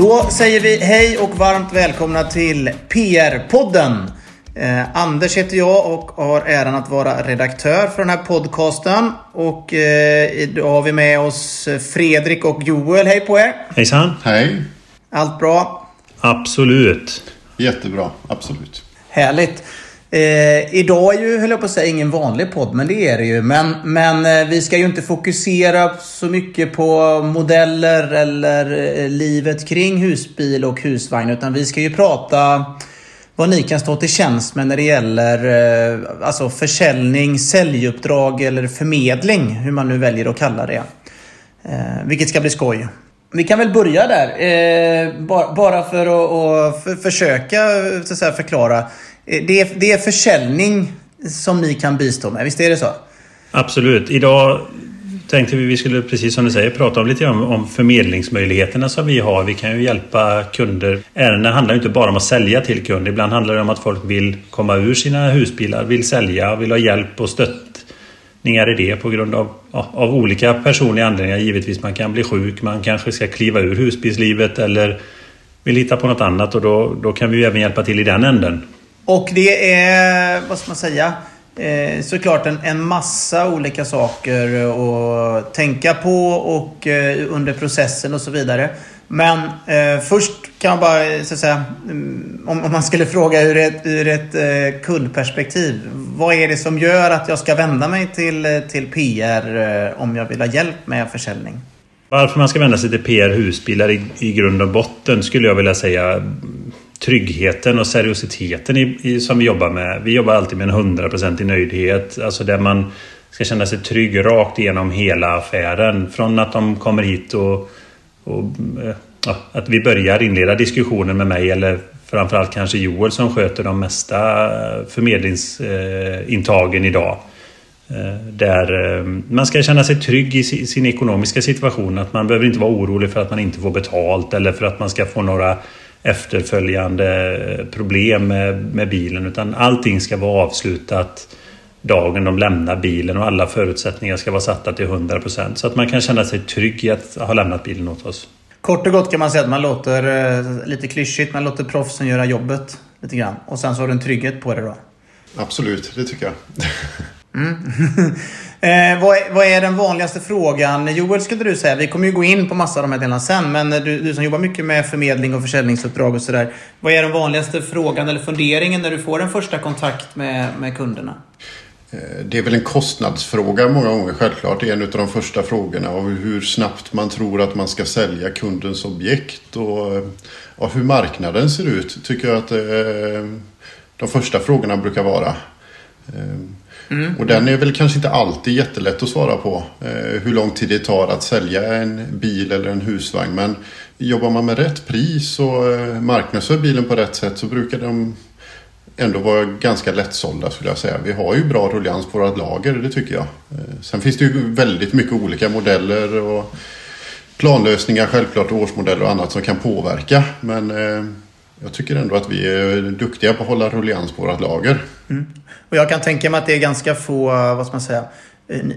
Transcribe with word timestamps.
Då 0.00 0.26
säger 0.30 0.60
vi 0.60 0.76
hej 0.76 1.18
och 1.18 1.38
varmt 1.38 1.72
välkomna 1.72 2.24
till 2.24 2.70
PR-podden. 2.88 4.10
Eh, 4.54 4.96
Anders 4.96 5.36
heter 5.36 5.56
jag 5.56 5.92
och 5.92 6.10
har 6.10 6.40
äran 6.40 6.74
att 6.74 6.90
vara 6.90 7.22
redaktör 7.22 7.86
för 7.86 8.02
den 8.02 8.10
här 8.10 8.16
podcasten. 8.16 9.12
Och 9.32 9.74
eh, 9.74 10.30
idag 10.32 10.70
har 10.70 10.82
vi 10.82 10.92
med 10.92 11.20
oss 11.20 11.68
Fredrik 11.92 12.44
och 12.44 12.62
Joel. 12.62 13.06
Hej 13.06 13.20
på 13.20 13.38
er! 13.38 13.54
Hejsan! 13.76 14.16
Hej! 14.24 14.62
Allt 15.10 15.38
bra? 15.38 15.88
Absolut! 16.20 17.22
Jättebra, 17.56 18.10
absolut. 18.28 18.84
Härligt! 19.08 19.62
Eh, 20.12 20.74
idag 20.74 21.14
är 21.14 21.20
ju, 21.20 21.38
höll 21.38 21.50
jag 21.50 21.60
på 21.60 21.66
att 21.66 21.72
säga, 21.72 21.86
ingen 21.86 22.10
vanlig 22.10 22.52
podd, 22.52 22.74
men 22.74 22.86
det 22.86 23.08
är 23.08 23.18
det 23.18 23.24
ju. 23.24 23.42
Men, 23.42 23.74
men 23.84 24.26
eh, 24.26 24.48
vi 24.48 24.62
ska 24.62 24.76
ju 24.76 24.84
inte 24.84 25.02
fokusera 25.02 25.96
så 25.96 26.26
mycket 26.26 26.72
på 26.72 27.20
modeller 27.22 28.12
eller 28.12 28.98
eh, 28.98 29.08
livet 29.08 29.68
kring 29.68 29.96
husbil 29.96 30.64
och 30.64 30.80
husvagn. 30.80 31.30
Utan 31.30 31.52
vi 31.52 31.66
ska 31.66 31.80
ju 31.80 31.90
prata 31.90 32.64
vad 33.36 33.48
ni 33.48 33.62
kan 33.62 33.80
stå 33.80 33.96
till 33.96 34.08
tjänst 34.08 34.54
med 34.54 34.66
när 34.66 34.76
det 34.76 34.82
gäller 34.82 35.44
eh, 35.92 35.98
alltså 36.22 36.50
försäljning, 36.50 37.38
säljuppdrag 37.38 38.42
eller 38.42 38.66
förmedling. 38.66 39.50
Hur 39.50 39.72
man 39.72 39.88
nu 39.88 39.98
väljer 39.98 40.26
att 40.26 40.38
kalla 40.38 40.66
det. 40.66 40.82
Eh, 41.62 42.06
vilket 42.06 42.28
ska 42.28 42.40
bli 42.40 42.50
skoj. 42.50 42.88
Vi 43.32 43.44
kan 43.44 43.58
väl 43.58 43.72
börja 43.72 44.06
där. 44.06 44.28
Eh, 44.28 45.12
bara, 45.54 45.82
för 45.82 46.06
att, 46.06 46.30
att 46.30 46.84
för, 46.84 46.96
försöka 46.96 47.58
så 48.04 48.12
att 48.12 48.18
säga, 48.18 48.32
förklara. 48.32 48.84
Eh, 49.30 49.42
det 49.46 49.60
är, 49.60 49.68
det 49.76 49.92
är 49.92 49.98
försäljning 49.98 50.92
som 51.28 51.60
ni 51.60 51.74
kan 51.74 51.96
bistå 51.96 52.30
med, 52.30 52.44
visst 52.44 52.60
är 52.60 52.70
det 52.70 52.76
så? 52.76 52.86
Absolut. 53.50 54.10
Idag 54.10 54.60
tänkte 55.28 55.56
vi 55.56 55.64
vi 55.64 55.76
skulle, 55.76 56.02
precis 56.02 56.34
som 56.34 56.44
du 56.44 56.50
säger, 56.50 56.70
prata 56.70 57.00
om 57.00 57.06
lite 57.06 57.26
om, 57.26 57.42
om 57.42 57.68
förmedlingsmöjligheterna 57.68 58.88
som 58.88 59.06
vi 59.06 59.18
har. 59.18 59.44
Vi 59.44 59.54
kan 59.54 59.76
ju 59.76 59.82
hjälpa 59.82 60.44
kunder. 60.52 61.00
Ärenden 61.14 61.52
handlar 61.52 61.74
ju 61.74 61.78
inte 61.78 61.88
bara 61.88 62.10
om 62.10 62.16
att 62.16 62.22
sälja 62.22 62.60
till 62.60 62.86
kund. 62.86 63.08
Ibland 63.08 63.32
handlar 63.32 63.54
det 63.54 63.60
om 63.60 63.70
att 63.70 63.78
folk 63.78 64.00
vill 64.04 64.36
komma 64.50 64.76
ur 64.76 64.94
sina 64.94 65.30
husbilar, 65.30 65.84
vill 65.84 66.08
sälja, 66.08 66.56
vill 66.56 66.70
ha 66.70 66.78
hjälp 66.78 67.20
och 67.20 67.28
stöttningar 67.28 68.80
i 68.80 68.86
det 68.86 68.96
på 68.96 69.10
grund 69.10 69.34
av, 69.34 69.48
av 69.70 70.14
olika 70.14 70.54
personliga 70.54 71.06
anledningar. 71.06 71.38
Givetvis, 71.38 71.82
man 71.82 71.94
kan 71.94 72.12
bli 72.12 72.24
sjuk, 72.24 72.62
man 72.62 72.82
kanske 72.82 73.12
ska 73.12 73.26
kliva 73.26 73.60
ur 73.60 73.74
husbilslivet 73.74 74.58
eller 74.58 75.00
vill 75.64 75.76
hitta 75.76 75.96
på 75.96 76.06
något 76.06 76.20
annat 76.20 76.54
och 76.54 76.60
då, 76.60 76.96
då 77.02 77.12
kan 77.12 77.30
vi 77.30 77.36
ju 77.36 77.44
även 77.44 77.60
hjälpa 77.60 77.82
till 77.82 78.00
i 78.00 78.04
den 78.04 78.24
änden. 78.24 78.62
Och 79.10 79.30
det 79.34 79.72
är, 79.72 80.40
vad 80.48 80.58
ska 80.58 80.68
man 80.68 80.76
säga, 80.76 81.12
eh, 81.56 82.02
såklart 82.02 82.46
en, 82.46 82.58
en 82.64 82.82
massa 82.82 83.48
olika 83.48 83.84
saker 83.84 84.64
att 84.64 85.54
tänka 85.54 85.94
på 85.94 86.26
och 86.30 86.86
eh, 86.86 87.26
under 87.30 87.52
processen 87.52 88.14
och 88.14 88.20
så 88.20 88.30
vidare. 88.30 88.70
Men 89.08 89.38
eh, 89.66 90.00
först 90.02 90.32
kan 90.58 90.70
jag 90.70 90.80
bara 90.80 91.04
eh, 91.04 91.22
så 91.22 91.34
att 91.34 91.40
säga, 91.40 91.64
mm, 91.84 92.44
om, 92.46 92.64
om 92.64 92.72
man 92.72 92.82
skulle 92.82 93.06
fråga 93.06 93.42
ur 93.42 93.56
ett, 93.56 93.80
ur 93.84 94.08
ett 94.08 94.34
eh, 94.34 94.80
kundperspektiv. 94.82 95.80
Vad 95.94 96.34
är 96.34 96.48
det 96.48 96.56
som 96.56 96.78
gör 96.78 97.10
att 97.10 97.28
jag 97.28 97.38
ska 97.38 97.54
vända 97.54 97.88
mig 97.88 98.08
till, 98.14 98.46
eh, 98.46 98.60
till 98.60 98.86
PR 98.86 99.56
eh, 99.56 100.02
om 100.02 100.16
jag 100.16 100.24
vill 100.24 100.40
ha 100.40 100.46
hjälp 100.46 100.86
med 100.86 101.10
försäljning? 101.10 101.60
Varför 102.08 102.38
man 102.38 102.48
ska 102.48 102.58
vända 102.58 102.78
sig 102.78 102.90
till 102.90 103.02
PR 103.02 103.28
Husbilar 103.28 103.90
i, 103.90 104.02
i 104.18 104.32
grund 104.32 104.62
och 104.62 104.68
botten 104.68 105.22
skulle 105.22 105.48
jag 105.48 105.54
vilja 105.54 105.74
säga 105.74 106.22
tryggheten 107.04 107.78
och 107.78 107.86
seriositeten 107.86 108.76
i, 108.76 108.98
i, 109.02 109.20
som 109.20 109.38
vi 109.38 109.44
jobbar 109.44 109.70
med. 109.70 110.02
Vi 110.04 110.12
jobbar 110.12 110.34
alltid 110.34 110.58
med 110.58 110.68
en 110.68 110.74
hundraprocentig 110.74 111.46
nöjdhet. 111.46 112.18
Alltså 112.18 112.44
där 112.44 112.58
man 112.58 112.92
ska 113.30 113.44
känna 113.44 113.66
sig 113.66 113.78
trygg 113.78 114.24
rakt 114.24 114.58
igenom 114.58 114.90
hela 114.90 115.36
affären. 115.36 116.10
Från 116.10 116.38
att 116.38 116.52
de 116.52 116.76
kommer 116.76 117.02
hit 117.02 117.34
och, 117.34 117.70
och 118.24 118.44
eh, 118.84 118.94
ja, 119.26 119.36
att 119.52 119.68
vi 119.68 119.80
börjar 119.80 120.22
inleda 120.22 120.54
diskussionen 120.54 121.16
med 121.16 121.26
mig 121.26 121.50
eller 121.50 121.78
framförallt 122.06 122.54
kanske 122.54 122.78
Joel 122.78 123.12
som 123.12 123.34
sköter 123.34 123.64
de 123.64 123.80
mesta 123.80 124.44
eh, 124.44 124.86
förmedlingsintagen 124.88 126.82
eh, 126.82 126.88
idag. 126.88 127.18
Där 128.30 129.02
man 129.32 129.46
ska 129.46 129.62
känna 129.62 129.84
sig 129.84 130.00
trygg 130.00 130.34
i 130.34 130.42
sin 130.42 130.86
ekonomiska 130.86 131.42
situation. 131.42 131.98
Att 131.98 132.12
man 132.12 132.26
behöver 132.26 132.46
inte 132.46 132.58
vara 132.58 132.70
orolig 132.70 133.10
för 133.10 133.20
att 133.20 133.30
man 133.30 133.38
inte 133.38 133.58
får 133.58 133.70
betalt 133.70 134.34
eller 134.34 134.52
för 134.52 134.66
att 134.66 134.80
man 134.80 134.90
ska 134.90 135.06
få 135.06 135.22
några 135.22 135.56
efterföljande 136.02 137.66
problem 137.72 138.26
med, 138.26 138.74
med 138.74 138.88
bilen 138.88 139.26
utan 139.26 139.54
allting 139.54 140.00
ska 140.00 140.16
vara 140.16 140.44
avslutat 140.44 141.36
dagen 141.82 142.24
de 142.24 142.38
lämnar 142.38 142.76
bilen 142.76 143.16
och 143.16 143.26
alla 143.26 143.46
förutsättningar 143.46 144.16
ska 144.16 144.30
vara 144.30 144.40
satta 144.40 144.72
till 144.72 144.86
100% 144.86 145.54
så 145.54 145.66
att 145.66 145.76
man 145.76 145.88
kan 145.88 146.00
känna 146.00 146.24
sig 146.24 146.38
trygg 146.38 146.84
i 146.84 146.90
att 146.90 147.14
ha 147.14 147.32
lämnat 147.32 147.64
bilen 147.64 147.88
åt 147.88 148.06
oss. 148.06 148.28
Kort 148.60 148.86
och 148.86 148.92
gott 148.92 149.10
kan 149.10 149.20
man 149.20 149.30
säga 149.30 149.44
att 149.44 149.50
man 149.50 149.62
låter, 149.62 150.38
eh, 150.38 150.66
lite 150.66 150.88
klyschigt, 150.88 151.32
man 151.32 151.44
låter 151.44 151.64
proffsen 151.64 152.06
göra 152.06 152.24
jobbet 152.24 152.78
lite 153.02 153.16
grann. 153.16 153.34
Och 153.46 153.58
sen 153.58 153.74
så 153.74 153.82
har 153.82 153.86
du 153.88 153.92
en 153.92 154.00
trygghet 154.00 154.40
på 154.40 154.54
det 154.54 154.60
då. 154.60 154.76
Absolut, 155.36 155.92
det 155.94 156.04
tycker 156.04 156.26
jag. 156.26 156.34
Mm. 157.34 157.56
eh, 158.60 159.00
vad, 159.00 159.16
är, 159.16 159.34
vad, 159.34 159.46
är, 159.46 159.60
den 159.60 159.76
vanligaste 159.76 160.20
frågan? 160.20 160.94
Joel, 160.94 161.20
skulle 161.20 161.44
du 161.44 161.56
säga. 161.56 161.74
Vi 161.74 161.88
kommer 161.88 162.06
ju 162.06 162.12
gå 162.12 162.24
in 162.24 162.48
på 162.48 162.54
massa 162.54 162.80
av 162.80 162.84
de 162.84 162.92
här 162.92 162.98
delarna 162.98 163.20
sen. 163.20 163.52
Men 163.52 163.72
eh, 163.72 163.80
du, 163.80 164.00
du 164.00 164.14
som 164.14 164.24
jobbar 164.24 164.38
mycket 164.38 164.64
med 164.64 164.86
förmedling 164.86 165.34
och 165.34 165.42
försäljningsuppdrag 165.42 166.14
och 166.14 166.22
sådär. 166.22 166.52
Vad 166.80 166.92
är 166.92 167.02
den 167.02 167.12
vanligaste 167.12 167.62
frågan 167.62 168.08
eller 168.08 168.20
funderingen 168.20 168.82
när 168.82 168.90
du 168.90 168.98
får 168.98 169.22
en 169.22 169.30
första 169.30 169.58
kontakt 169.58 170.16
med, 170.16 170.48
med 170.58 170.76
kunderna? 170.76 171.14
Eh, 171.90 172.24
det 172.24 172.38
är 172.38 172.42
väl 172.42 172.54
en 172.54 172.64
kostnadsfråga 172.64 173.68
många 173.68 173.88
gånger 173.88 174.12
självklart. 174.12 174.60
Det 174.60 174.68
är 174.68 174.72
en 174.72 174.82
av 174.82 174.88
de 174.90 175.08
första 175.08 175.42
frågorna. 175.42 175.90
Och 175.90 176.10
hur 176.10 176.40
snabbt 176.40 176.92
man 176.92 177.08
tror 177.08 177.40
att 177.40 177.54
man 177.54 177.68
ska 177.68 177.84
sälja 177.84 178.30
kundens 178.30 178.84
objekt. 178.84 179.56
Och, 179.56 179.94
eh, 179.94 180.04
och 180.56 180.74
hur 180.74 180.84
marknaden 180.84 181.50
ser 181.50 181.66
ut. 181.66 182.04
Tycker 182.04 182.28
jag 182.28 182.36
att 182.36 182.52
eh, 182.52 182.58
de 183.96 184.08
första 184.08 184.40
frågorna 184.40 184.76
brukar 184.76 185.02
vara. 185.02 185.36
Mm. 186.90 187.16
Och 187.18 187.26
den 187.26 187.48
är 187.48 187.56
väl 187.56 187.72
kanske 187.72 187.98
inte 187.98 188.10
alltid 188.10 188.54
jättelätt 188.54 189.02
att 189.02 189.08
svara 189.08 189.36
på. 189.36 189.62
Eh, 189.80 190.22
hur 190.22 190.32
lång 190.32 190.50
tid 190.50 190.68
det 190.68 190.78
tar 190.78 191.08
att 191.08 191.22
sälja 191.22 191.74
en 191.74 192.18
bil 192.18 192.52
eller 192.52 192.70
en 192.70 192.80
husvagn. 192.80 193.34
Men 193.34 193.56
jobbar 193.98 194.30
man 194.30 194.46
med 194.46 194.58
rätt 194.58 194.86
pris 194.86 195.38
och 195.38 195.72
eh, 195.72 196.00
marknadsför 196.00 196.58
bilen 196.58 196.84
på 196.84 196.96
rätt 196.96 197.14
sätt 197.14 197.38
så 197.38 197.46
brukar 197.46 197.78
de 197.78 198.16
ändå 198.96 199.18
vara 199.18 199.44
ganska 199.44 199.92
lättsålda 199.92 200.50
skulle 200.50 200.70
jag 200.70 200.78
säga. 200.78 200.98
Vi 201.04 201.12
har 201.12 201.34
ju 201.34 201.44
bra 201.44 201.68
ruljans 201.68 202.06
på 202.06 202.18
våra 202.18 202.36
lager, 202.36 202.72
det 202.72 202.90
tycker 202.90 203.14
jag. 203.14 203.26
Eh, 203.50 203.80
sen 203.82 204.00
finns 204.00 204.16
det 204.16 204.24
ju 204.24 204.54
väldigt 204.54 204.92
mycket 204.92 205.12
olika 205.12 205.48
modeller 205.48 206.20
och 206.20 206.54
planlösningar 207.36 208.06
självklart, 208.06 208.52
årsmodeller 208.52 209.02
och 209.02 209.10
annat 209.10 209.32
som 209.32 209.42
kan 209.42 209.56
påverka. 209.56 210.22
Men 210.40 210.70
eh, 210.70 211.04
jag 211.62 211.72
tycker 211.72 211.96
ändå 211.96 212.14
att 212.14 212.30
vi 212.30 212.48
är 212.48 212.82
duktiga 212.82 213.34
på 213.34 213.42
att 213.42 213.48
hålla 213.48 213.68
ruljans 213.68 214.12
på 214.12 214.22
vårt 214.22 214.40
lager. 214.40 214.78
Mm. 215.10 215.26
Och 215.68 215.76
jag 215.76 215.88
kan 215.88 216.00
tänka 216.00 216.30
mig 216.30 216.38
att 216.38 216.46
det 216.46 216.54
är 216.54 216.58
ganska 216.58 216.94
få, 216.94 217.26
vad 217.26 217.66
ska 217.66 217.72
man 217.72 217.80
säga, 217.80 218.04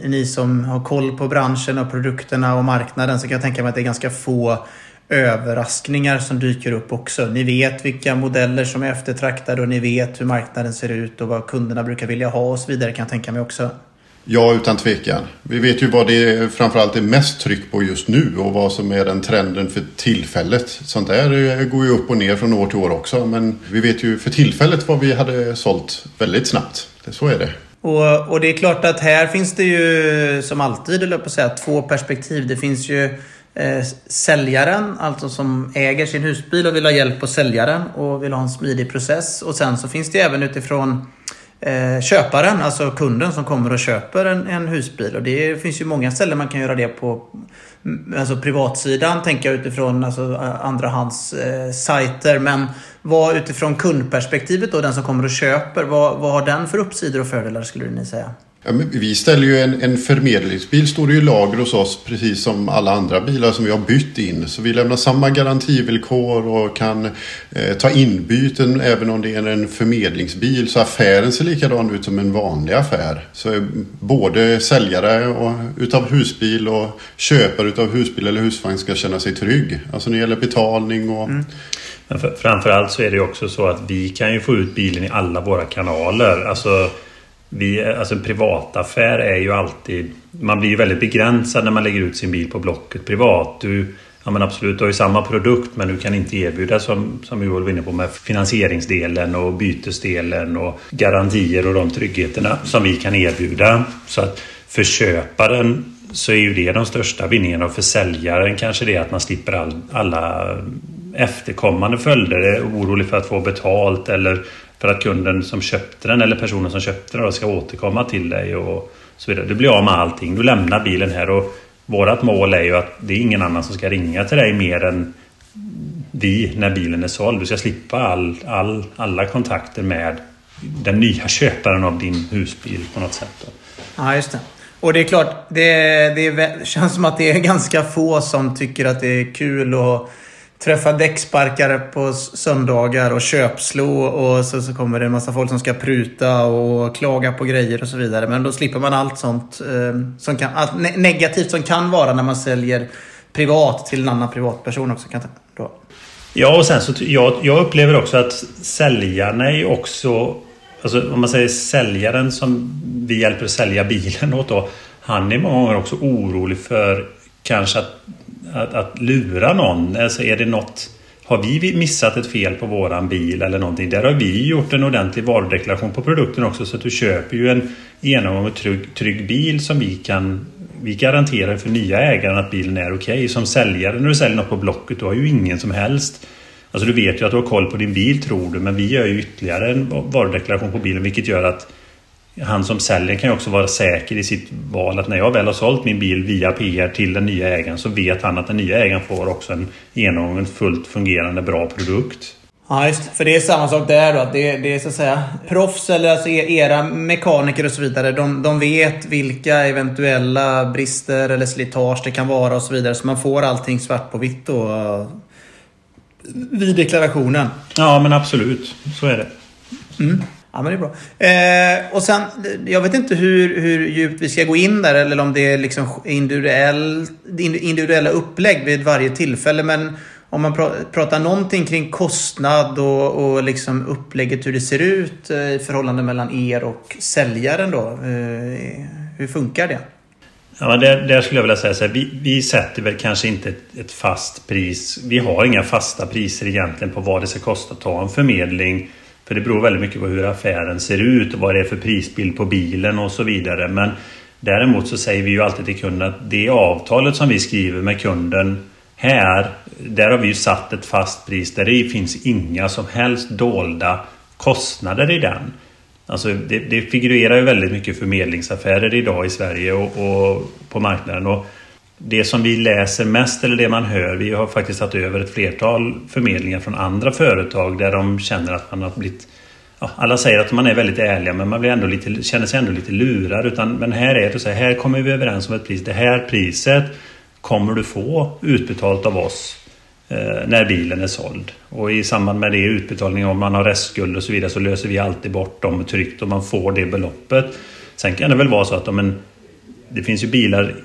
ni 0.03 0.25
som 0.25 0.65
har 0.65 0.83
koll 0.83 1.17
på 1.17 1.27
branschen 1.27 1.77
och 1.77 1.91
produkterna 1.91 2.55
och 2.55 2.63
marknaden 2.63 3.19
så 3.19 3.27
kan 3.27 3.33
jag 3.33 3.41
tänka 3.41 3.61
mig 3.61 3.69
att 3.69 3.75
det 3.75 3.81
är 3.81 3.85
ganska 3.85 4.09
få 4.09 4.65
överraskningar 5.09 6.19
som 6.19 6.39
dyker 6.39 6.71
upp 6.71 6.93
också. 6.93 7.25
Ni 7.25 7.43
vet 7.43 7.85
vilka 7.85 8.15
modeller 8.15 8.65
som 8.65 8.83
är 8.83 8.91
eftertraktade 8.91 9.61
och 9.61 9.69
ni 9.69 9.79
vet 9.79 10.21
hur 10.21 10.25
marknaden 10.25 10.73
ser 10.73 10.89
ut 10.89 11.21
och 11.21 11.27
vad 11.27 11.47
kunderna 11.47 11.83
brukar 11.83 12.07
vilja 12.07 12.29
ha 12.29 12.51
och 12.51 12.59
så 12.59 12.71
vidare 12.71 12.91
kan 12.91 13.03
jag 13.03 13.09
tänka 13.09 13.31
mig 13.31 13.41
också. 13.41 13.69
Ja, 14.25 14.53
utan 14.53 14.77
tvekan. 14.77 15.23
Vi 15.43 15.59
vet 15.59 15.81
ju 15.81 15.89
vad 15.89 16.07
det 16.07 16.29
är, 16.29 16.47
framförallt 16.47 16.95
är 16.95 17.01
mest 17.01 17.41
tryck 17.41 17.71
på 17.71 17.83
just 17.83 18.07
nu 18.07 18.33
och 18.37 18.53
vad 18.53 18.71
som 18.71 18.91
är 18.91 19.05
den 19.05 19.21
trenden 19.21 19.69
för 19.69 19.81
tillfället. 19.95 20.69
Sånt 20.69 21.07
där 21.07 21.59
eh, 21.59 21.65
går 21.65 21.85
ju 21.85 21.91
upp 21.91 22.09
och 22.09 22.17
ner 22.17 22.35
från 22.35 22.53
år 22.53 22.67
till 22.67 22.77
år 22.77 22.89
också. 22.89 23.25
Men 23.25 23.59
vi 23.71 23.79
vet 23.79 24.03
ju 24.03 24.19
för 24.19 24.29
tillfället 24.29 24.87
vad 24.87 24.99
vi 24.99 25.13
hade 25.13 25.55
sålt 25.55 26.05
väldigt 26.17 26.47
snabbt. 26.47 26.87
Så 27.09 27.27
är 27.27 27.39
det. 27.39 27.49
Och, 27.81 28.29
och 28.29 28.39
det 28.39 28.47
är 28.47 28.57
klart 28.57 28.85
att 28.85 28.99
här 28.99 29.27
finns 29.27 29.53
det 29.53 29.63
ju 29.63 30.41
som 30.41 30.61
alltid, 30.61 31.03
eller 31.03 31.17
på 31.17 31.25
att 31.25 31.31
säga, 31.31 31.49
två 31.49 31.81
perspektiv. 31.81 32.47
Det 32.47 32.57
finns 32.57 32.89
ju 32.89 33.05
eh, 33.53 33.83
säljaren, 34.07 34.97
alltså 34.99 35.29
som 35.29 35.71
äger 35.75 36.05
sin 36.05 36.23
husbil 36.23 36.67
och 36.67 36.75
vill 36.75 36.85
ha 36.85 36.91
hjälp 36.91 37.23
att 37.23 37.29
sälja 37.29 37.65
den 37.65 37.81
och 37.81 38.23
vill 38.23 38.33
ha 38.33 38.41
en 38.41 38.49
smidig 38.49 38.91
process. 38.91 39.41
Och 39.41 39.55
sen 39.55 39.77
så 39.77 39.87
finns 39.87 40.11
det 40.11 40.19
även 40.19 40.43
utifrån 40.43 41.05
eh, 41.65 42.01
köparen, 42.01 42.61
alltså 42.61 42.91
kunden 42.91 43.31
som 43.31 43.43
kommer 43.43 43.73
och 43.73 43.79
köper 43.79 44.25
en, 44.25 44.47
en, 44.47 44.67
husbil. 44.67 45.15
Och 45.15 45.23
det 45.23 45.61
finns 45.61 45.81
ju 45.81 45.85
många 45.85 46.11
ställen 46.11 46.37
man 46.37 46.47
kan 46.47 46.61
göra 46.61 46.75
det 46.75 46.87
på. 46.87 47.21
Mm, 47.85 48.15
alltså 48.19 48.37
privatsidan 48.37 49.23
tänker 49.23 49.51
jag 49.51 49.59
utifrån 49.59 50.03
alltså, 50.03 50.35
andrahandssajter. 50.61 52.35
eh. 52.35 52.35
eh 52.35 52.41
Men 52.41 52.65
vad 53.01 53.37
utifrån 53.37 53.75
kundperspektivet 53.75 54.71
då, 54.71 54.81
den 54.81 54.93
som 54.93 55.03
kommer 55.03 55.23
och 55.23 55.29
köper, 55.29 55.83
vad, 55.83 56.19
vad 56.19 56.31
har 56.31 56.45
den 56.45 56.67
för 56.67 56.77
uppsidor 56.77 57.19
och 57.19 57.27
fördelar 57.27 57.61
skulle 57.61 57.89
ni 57.89 58.05
säga? 58.05 58.29
Ja, 58.65 58.71
vi 58.91 59.15
ställer 59.15 59.47
ju 59.47 59.59
en, 59.59 59.81
en 59.81 59.97
förmedlingsbil, 59.97 60.87
står 60.87 61.07
det 61.07 61.13
ju 61.13 61.21
lager 61.21 61.57
hos 61.57 61.73
oss 61.73 61.99
precis 62.05 62.43
som 62.43 62.69
alla 62.69 62.91
andra 62.91 63.21
bilar 63.21 63.51
som 63.51 63.65
vi 63.65 63.71
har 63.71 63.77
bytt 63.77 64.17
in. 64.17 64.47
Så 64.47 64.61
vi 64.61 64.73
lämnar 64.73 64.95
samma 64.95 65.29
garantivillkor 65.29 66.47
och 66.47 66.75
kan 66.75 67.05
eh, 67.51 67.73
ta 67.79 67.89
inbyten 67.89 68.81
även 68.81 69.09
om 69.09 69.21
det 69.21 69.35
är 69.35 69.47
en 69.47 69.67
förmedlingsbil. 69.67 70.67
Så 70.69 70.79
affären 70.79 71.31
ser 71.31 71.45
likadan 71.45 71.95
ut 71.95 72.05
som 72.05 72.19
en 72.19 72.33
vanlig 72.33 72.73
affär. 72.73 73.27
Så 73.33 73.53
eh, 73.53 73.61
både 73.99 74.59
säljare 74.59 75.27
och, 75.27 75.53
utav 75.77 76.11
husbil 76.11 76.67
och 76.67 76.99
köpare 77.17 77.67
utav 77.67 77.95
husbil 77.95 78.27
eller 78.27 78.41
husvagn 78.41 78.77
ska 78.77 78.95
känna 78.95 79.19
sig 79.19 79.35
trygg. 79.35 79.79
Alltså 79.93 80.09
när 80.09 80.17
det 80.17 80.21
gäller 80.21 80.35
betalning 80.35 81.09
och 81.09 81.29
mm. 81.29 81.45
Men 82.07 82.19
för, 82.19 82.35
framförallt 82.41 82.91
så 82.91 83.01
är 83.01 83.11
det 83.11 83.19
också 83.19 83.49
så 83.49 83.67
att 83.67 83.81
vi 83.87 84.09
kan 84.09 84.33
ju 84.33 84.39
få 84.39 84.55
ut 84.55 84.75
bilen 84.75 85.03
i 85.03 85.09
alla 85.09 85.41
våra 85.41 85.65
kanaler. 85.65 86.45
Alltså 86.45 86.89
vi, 87.57 87.83
alltså 87.83 88.15
en 88.15 88.23
privataffär 88.23 89.19
är 89.19 89.37
ju 89.37 89.53
alltid... 89.53 90.11
Man 90.31 90.59
blir 90.59 90.69
ju 90.69 90.75
väldigt 90.75 90.99
begränsad 90.99 91.63
när 91.63 91.71
man 91.71 91.83
lägger 91.83 92.01
ut 92.01 92.17
sin 92.17 92.31
bil 92.31 92.51
på 92.51 92.59
Blocket 92.59 93.05
privat. 93.05 93.61
Du, 93.61 93.95
ja 94.23 94.31
men 94.31 94.41
absolut, 94.41 94.77
du 94.77 94.83
har 94.83 94.89
ju 94.89 94.93
samma 94.93 95.21
produkt 95.21 95.69
men 95.75 95.87
du 95.87 95.97
kan 95.97 96.13
inte 96.13 96.37
erbjuda 96.37 96.79
som, 96.79 97.19
som 97.23 97.43
Joel 97.43 97.63
var 97.63 97.69
inne 97.69 97.81
på 97.81 97.91
med 97.91 98.09
finansieringsdelen 98.11 99.35
och 99.35 99.53
bytesdelen 99.53 100.57
och 100.57 100.79
garantier 100.91 101.67
och 101.67 101.73
de 101.73 101.89
tryggheterna 101.91 102.57
som 102.63 102.83
vi 102.83 102.95
kan 102.95 103.15
erbjuda. 103.15 103.83
Så 104.07 104.21
att 104.21 104.41
för 104.67 104.83
köparen 104.83 105.85
så 106.11 106.31
är 106.31 106.37
ju 106.37 106.53
det 106.53 106.71
de 106.71 106.85
största 106.85 107.27
vinningarna 107.27 107.65
och 107.65 107.71
för 107.71 107.81
säljaren 107.81 108.55
kanske 108.55 108.85
det 108.85 108.95
är 108.95 109.01
att 109.01 109.11
man 109.11 109.19
slipper 109.19 109.53
all, 109.53 109.81
alla 109.91 110.57
efterkommande 111.15 111.97
följder. 111.97 112.37
Är 112.37 112.61
orolig 112.61 113.07
för 113.07 113.17
att 113.17 113.25
få 113.25 113.39
betalt 113.39 114.09
eller 114.09 114.43
för 114.83 114.87
att 114.87 115.03
kunden 115.03 115.43
som 115.43 115.61
köpte 115.61 116.07
den 116.07 116.21
eller 116.21 116.35
personen 116.35 116.71
som 116.71 116.81
köpte 116.81 117.17
den 117.17 117.33
ska 117.33 117.45
återkomma 117.45 118.03
till 118.03 118.29
dig 118.29 118.55
och 118.55 118.95
så 119.17 119.31
vidare. 119.31 119.47
Du 119.47 119.55
blir 119.55 119.69
av 119.77 119.83
med 119.83 119.93
allting. 119.93 120.35
Du 120.35 120.43
lämnar 120.43 120.79
bilen 120.79 121.11
här 121.11 121.29
och 121.29 121.55
vårt 121.85 122.21
mål 122.21 122.53
är 122.53 122.61
ju 122.61 122.75
att 122.75 122.93
det 122.99 123.13
är 123.13 123.17
ingen 123.17 123.41
annan 123.41 123.63
som 123.63 123.75
ska 123.75 123.89
ringa 123.89 124.23
till 124.23 124.37
dig 124.37 124.53
mer 124.53 124.83
än 124.83 125.13
vi 126.11 126.53
när 126.57 126.69
bilen 126.69 127.03
är 127.03 127.07
såld. 127.07 127.39
Du 127.39 127.45
ska 127.45 127.57
slippa 127.57 127.99
all, 127.99 128.35
all, 128.45 128.85
alla 128.95 129.25
kontakter 129.25 129.81
med 129.81 130.17
den 130.61 130.99
nya 130.99 131.27
köparen 131.27 131.83
av 131.83 131.99
din 131.99 132.27
husbil 132.31 132.85
på 132.93 132.99
något 132.99 133.13
sätt. 133.13 133.51
Ja, 133.95 134.15
just 134.15 134.31
det. 134.31 134.39
Och 134.79 134.93
det 134.93 134.99
är 134.99 135.03
klart, 135.03 135.35
det, 135.49 136.09
det 136.15 136.51
känns 136.67 136.93
som 136.93 137.05
att 137.05 137.17
det 137.17 137.31
är 137.31 137.39
ganska 137.39 137.83
få 137.83 138.21
som 138.21 138.55
tycker 138.55 138.85
att 138.85 139.01
det 139.01 139.07
är 139.07 139.33
kul 139.33 139.73
att 139.73 140.09
träffa 140.63 140.93
däcksparkare 140.93 141.79
på 141.79 142.13
söndagar 142.13 143.11
och 143.11 143.21
köpslå 143.21 144.03
och 144.03 144.45
så, 144.45 144.61
så 144.61 144.73
kommer 144.73 144.99
det 144.99 145.05
en 145.05 145.11
massa 145.11 145.33
folk 145.33 145.49
som 145.49 145.59
ska 145.59 145.73
pruta 145.73 146.45
och 146.45 146.95
klaga 146.95 147.31
på 147.31 147.43
grejer 147.43 147.81
och 147.81 147.87
så 147.87 147.97
vidare. 147.97 148.27
Men 148.27 148.43
då 148.43 148.51
slipper 148.51 148.79
man 148.79 148.93
allt 148.93 149.17
sånt 149.17 149.61
eh, 149.61 150.17
som 150.17 150.37
kan, 150.37 150.49
allt 150.55 150.97
negativt 150.97 151.51
som 151.51 151.63
kan 151.63 151.91
vara 151.91 152.13
när 152.13 152.23
man 152.23 152.35
säljer 152.35 152.87
privat 153.33 153.85
till 153.85 154.01
en 154.01 154.09
annan 154.09 154.31
privatperson 154.31 154.91
också. 154.91 155.09
Kan, 155.09 155.21
då. 155.57 155.71
Ja, 156.33 156.57
och 156.57 156.65
sen 156.65 156.81
så 156.81 156.93
jag, 156.99 157.33
jag 157.41 157.65
upplever 157.65 157.95
också 157.95 158.17
att 158.17 158.33
säljarna 158.61 159.51
är 159.51 159.65
också... 159.65 160.35
Alltså 160.81 161.13
om 161.13 161.19
man 161.19 161.29
säger 161.29 161.47
säljaren 161.47 162.31
som 162.31 162.81
vi 163.07 163.21
hjälper 163.21 163.45
att 163.45 163.51
sälja 163.51 163.83
bilen 163.83 164.33
åt 164.33 164.47
då. 164.47 164.69
Han 165.01 165.31
är 165.31 165.37
många 165.37 165.55
gånger 165.55 165.77
också 165.77 165.95
orolig 165.95 166.57
för 166.57 167.05
kanske 167.43 167.79
att 167.79 168.03
att, 168.53 168.73
att 168.73 169.01
lura 169.01 169.53
någon? 169.53 169.95
Alltså 169.95 170.23
är 170.23 170.37
det 170.37 170.45
något... 170.45 170.89
Har 171.25 171.43
vi 171.43 171.75
missat 171.75 172.17
ett 172.17 172.31
fel 172.31 172.53
på 172.53 172.65
våran 172.65 173.09
bil 173.09 173.41
eller 173.41 173.59
någonting? 173.59 173.89
Där 173.89 174.03
har 174.03 174.13
vi 174.13 174.47
gjort 174.47 174.73
en 174.73 174.83
ordentlig 174.83 175.25
varudeklaration 175.25 175.91
på 175.91 176.01
produkten 176.01 176.43
också 176.43 176.65
så 176.65 176.77
att 176.77 176.83
du 176.83 176.89
köper 176.89 177.37
ju 177.37 177.49
en 177.49 177.75
genomgången 178.01 178.51
trygg, 178.51 178.95
trygg 178.95 179.27
bil 179.27 179.65
som 179.65 179.79
vi 179.79 179.95
kan... 179.95 180.45
Vi 180.81 180.95
garanterar 180.95 181.57
för 181.57 181.69
nya 181.69 181.99
ägaren 181.99 182.37
att 182.37 182.51
bilen 182.51 182.77
är 182.77 182.93
okej. 182.93 183.13
Okay. 183.13 183.27
Som 183.27 183.45
säljare 183.45 183.99
när 183.99 184.09
du 184.09 184.15
säljer 184.15 184.37
något 184.37 184.49
på 184.49 184.57
Blocket, 184.57 184.99
du 184.99 185.05
har 185.05 185.13
ju 185.13 185.27
ingen 185.27 185.59
som 185.59 185.71
helst 185.71 186.27
Alltså 186.73 186.87
du 186.87 186.93
vet 186.93 187.21
ju 187.21 187.25
att 187.25 187.31
du 187.31 187.37
har 187.37 187.43
koll 187.43 187.71
på 187.71 187.77
din 187.77 187.93
bil 187.93 188.21
tror 188.21 188.53
du 188.53 188.59
men 188.59 188.75
vi 188.75 188.87
gör 188.87 189.05
ju 189.05 189.19
ytterligare 189.19 189.71
en 189.71 189.89
varudeklaration 189.89 190.71
på 190.71 190.77
bilen 190.77 191.03
vilket 191.03 191.27
gör 191.27 191.43
att 191.43 191.67
han 192.41 192.63
som 192.63 192.79
säljer 192.79 193.15
kan 193.15 193.29
ju 193.29 193.35
också 193.35 193.49
vara 193.49 193.67
säker 193.67 194.15
i 194.15 194.23
sitt 194.23 194.49
val 194.71 194.99
att 194.99 195.07
när 195.07 195.17
jag 195.17 195.31
väl 195.31 195.45
har 195.45 195.53
sålt 195.53 195.85
min 195.85 195.99
bil 195.99 196.23
via 196.23 196.51
PR 196.51 196.87
till 196.87 197.13
den 197.13 197.25
nya 197.25 197.49
ägaren 197.49 197.77
så 197.77 197.89
vet 197.89 198.21
han 198.21 198.37
att 198.37 198.47
den 198.47 198.57
nya 198.57 198.79
ägaren 198.79 199.01
får 199.01 199.27
också 199.27 199.53
en 199.53 199.67
genomgången 199.93 200.45
fullt 200.45 200.87
fungerande 200.87 201.41
bra 201.41 201.69
produkt. 201.69 202.35
Ja, 202.69 202.87
just 202.87 203.03
För 203.13 203.25
det 203.25 203.35
är 203.35 203.39
samma 203.39 203.67
sak 203.67 203.87
där 203.87 204.13
då. 204.13 204.19
Att 204.19 204.33
det, 204.33 204.57
det 204.57 204.75
är 204.75 204.79
så 204.79 204.87
att 204.87 204.93
säga 204.93 205.23
proffs 205.47 205.89
eller 205.89 206.09
alltså 206.09 206.29
e- 206.29 206.53
era 206.53 206.83
mekaniker 206.83 207.65
och 207.65 207.71
så 207.71 207.81
vidare. 207.81 208.11
De, 208.11 208.41
de 208.41 208.59
vet 208.59 209.05
vilka 209.05 209.55
eventuella 209.55 210.65
brister 210.65 211.29
eller 211.29 211.45
slitage 211.45 212.01
det 212.03 212.11
kan 212.11 212.27
vara 212.27 212.55
och 212.55 212.61
så 212.61 212.73
vidare. 212.73 212.95
Så 212.95 213.07
man 213.07 213.21
får 213.21 213.41
allting 213.41 213.79
svart 213.79 214.11
på 214.11 214.17
vitt 214.17 214.45
då. 214.45 215.07
Vid 216.51 216.75
deklarationen. 216.75 217.47
Ja, 217.77 217.99
men 217.99 218.13
absolut. 218.13 218.75
Så 218.99 219.05
är 219.05 219.17
det. 219.17 219.27
Mm. 220.03 220.23
Ja, 220.53 220.61
men 220.61 220.71
det 220.71 220.77
är 220.77 220.79
bra. 220.79 221.87
Eh, 221.89 221.95
och 221.95 222.03
sen, 222.03 222.21
jag 222.65 222.81
vet 222.81 222.93
inte 222.93 223.15
hur, 223.15 223.61
hur 223.61 223.87
djupt 223.87 224.21
vi 224.21 224.29
ska 224.29 224.43
gå 224.43 224.55
in 224.55 224.81
där 224.81 224.95
eller 224.95 225.19
om 225.19 225.33
det 225.33 225.53
är 225.53 225.57
liksom 225.57 225.87
individuell, 226.05 227.07
individuella 227.39 228.09
upplägg 228.09 228.65
vid 228.65 228.83
varje 228.83 229.09
tillfälle. 229.09 229.63
Men 229.63 229.97
om 230.29 230.41
man 230.41 230.53
pratar 230.91 231.19
någonting 231.19 231.65
kring 231.65 231.91
kostnad 231.91 232.79
och, 232.79 233.11
och 233.11 233.43
liksom 233.43 233.87
upplägget 233.87 234.45
hur 234.45 234.53
det 234.53 234.61
ser 234.61 234.79
ut 234.79 235.29
eh, 235.29 235.37
i 235.37 235.59
förhållande 235.59 236.03
mellan 236.03 236.31
er 236.31 236.63
och 236.63 236.95
säljaren 236.99 237.71
då. 237.71 237.87
Eh, 237.87 238.85
hur 239.17 239.27
funkar 239.27 239.67
det? 239.67 239.79
Ja, 240.59 240.77
där, 240.77 241.01
där 241.01 241.21
skulle 241.21 241.37
jag 241.37 241.43
vilja 241.43 241.55
säga 241.55 241.73
så 241.73 241.85
här, 241.85 241.93
vi, 241.93 242.19
vi 242.21 242.41
sätter 242.41 242.81
väl 242.81 242.97
kanske 242.97 243.27
inte 243.27 243.49
ett, 243.49 243.77
ett, 243.79 243.91
fast 243.91 244.47
pris. 244.47 244.99
Vi 245.03 245.19
har 245.19 245.45
inga 245.45 245.63
fasta 245.63 246.05
priser 246.05 246.47
egentligen 246.47 246.93
på 246.93 247.01
vad 247.01 247.21
det 247.21 247.27
ska 247.27 247.39
kosta 247.39 247.73
att 247.73 247.81
ta 247.81 248.01
en 248.01 248.09
förmedling 248.09 248.89
för 249.25 249.35
det 249.35 249.41
beror 249.41 249.61
väldigt 249.61 249.81
mycket 249.81 250.01
på 250.01 250.07
hur 250.07 250.25
affären 250.25 250.79
ser 250.79 250.97
ut 250.97 251.33
och 251.33 251.39
vad 251.39 251.55
det 251.55 251.59
är 251.59 251.63
för 251.63 251.75
prisbild 251.75 252.37
på 252.37 252.45
bilen 252.45 252.99
och 252.99 253.11
så 253.11 253.23
vidare. 253.23 253.67
Men 253.67 253.89
däremot 254.39 254.87
så 254.87 254.97
säger 254.97 255.23
vi 255.23 255.31
ju 255.31 255.41
alltid 255.41 255.65
till 255.65 255.79
kunden 255.79 256.09
att 256.09 256.29
det 256.29 256.49
avtalet 256.49 257.15
som 257.15 257.29
vi 257.29 257.39
skriver 257.39 257.81
med 257.81 258.01
kunden 258.01 258.57
här, 258.95 259.49
där 259.79 260.09
har 260.09 260.17
vi 260.17 260.27
ju 260.27 260.33
satt 260.33 260.73
ett 260.73 260.85
fast 260.85 261.27
pris 261.27 261.55
där 261.55 261.65
det 261.65 261.89
finns 261.89 262.25
inga 262.25 262.69
som 262.69 262.85
helst 262.93 263.29
dolda 263.29 263.99
kostnader 264.37 265.11
i 265.11 265.19
den. 265.19 265.53
Alltså 266.05 266.33
det, 266.33 266.59
det 266.59 266.81
figurerar 266.81 267.35
ju 267.35 267.41
väldigt 267.41 267.71
mycket 267.71 267.99
förmedlingsaffärer 267.99 268.93
idag 268.93 269.25
i 269.25 269.29
Sverige 269.29 269.73
och, 269.73 269.83
och 269.83 270.51
på 270.69 270.79
marknaden. 270.79 271.27
Och 271.27 271.45
det 272.05 272.23
som 272.23 272.43
vi 272.43 272.57
läser 272.57 273.05
mest 273.05 273.43
eller 273.43 273.55
det 273.55 273.69
man 273.69 273.83
hör, 273.83 274.15
vi 274.15 274.33
har 274.33 274.47
faktiskt 274.47 274.79
tagit 274.79 274.95
över 274.95 275.19
ett 275.19 275.33
flertal 275.33 275.99
förmedlingar 276.09 276.59
från 276.59 276.75
andra 276.75 277.11
företag 277.11 277.77
där 277.77 277.91
de 277.91 278.19
känner 278.19 278.53
att 278.53 278.71
man 278.71 278.81
har 278.81 278.91
blivit 278.95 279.27
ja, 279.79 279.89
alla 279.95 280.17
säger 280.17 280.39
att 280.39 280.51
man 280.51 280.67
är 280.67 280.75
väldigt 280.75 280.99
ärliga 280.99 281.33
men 281.33 281.47
man 281.47 281.59
blir 281.59 281.71
ändå 281.71 281.87
lite, 281.87 282.23
känner 282.23 282.45
sig 282.45 282.59
ändå 282.59 282.71
lite 282.71 282.91
lurad. 282.91 283.45
Utan, 283.45 283.73
men 283.73 283.91
här 283.91 284.15
är 284.15 284.33
det 284.33 284.39
så 284.39 284.49
här, 284.49 284.55
här 284.55 284.73
kommer 284.73 285.01
vi 285.01 285.11
överens 285.11 285.49
om 285.49 285.55
ett 285.55 285.67
pris. 285.67 285.83
Det 285.83 285.93
här 285.93 286.19
priset 286.29 286.83
kommer 287.41 287.73
du 287.73 287.83
få 287.83 288.37
utbetalt 288.41 289.05
av 289.05 289.17
oss 289.17 289.55
eh, 290.09 290.47
när 290.47 290.65
bilen 290.65 291.01
är 291.01 291.07
såld. 291.07 291.51
Och 291.69 291.91
i 291.91 292.03
samband 292.03 292.39
med 292.39 292.51
det 292.51 292.57
utbetalning 292.57 293.25
om 293.25 293.37
man 293.37 293.55
har 293.55 293.63
restskuld 293.63 294.17
och 294.17 294.23
så 294.23 294.31
vidare 294.31 294.49
så 294.49 294.59
löser 294.59 294.89
vi 294.89 294.99
alltid 294.99 295.31
bort 295.31 295.61
dem 295.61 295.85
tryggt 295.85 296.21
och 296.21 296.27
man 296.27 296.43
får 296.43 296.71
det 296.71 296.85
beloppet. 296.85 297.45
Sen 297.95 298.15
kan 298.15 298.29
det 298.29 298.35
väl 298.35 298.47
vara 298.47 298.65
så 298.65 298.75
att 298.75 298.87
om 298.87 298.99
en, 298.99 299.19
det 299.89 300.03
finns 300.03 300.23
ju 300.23 300.27
bilar 300.27 300.75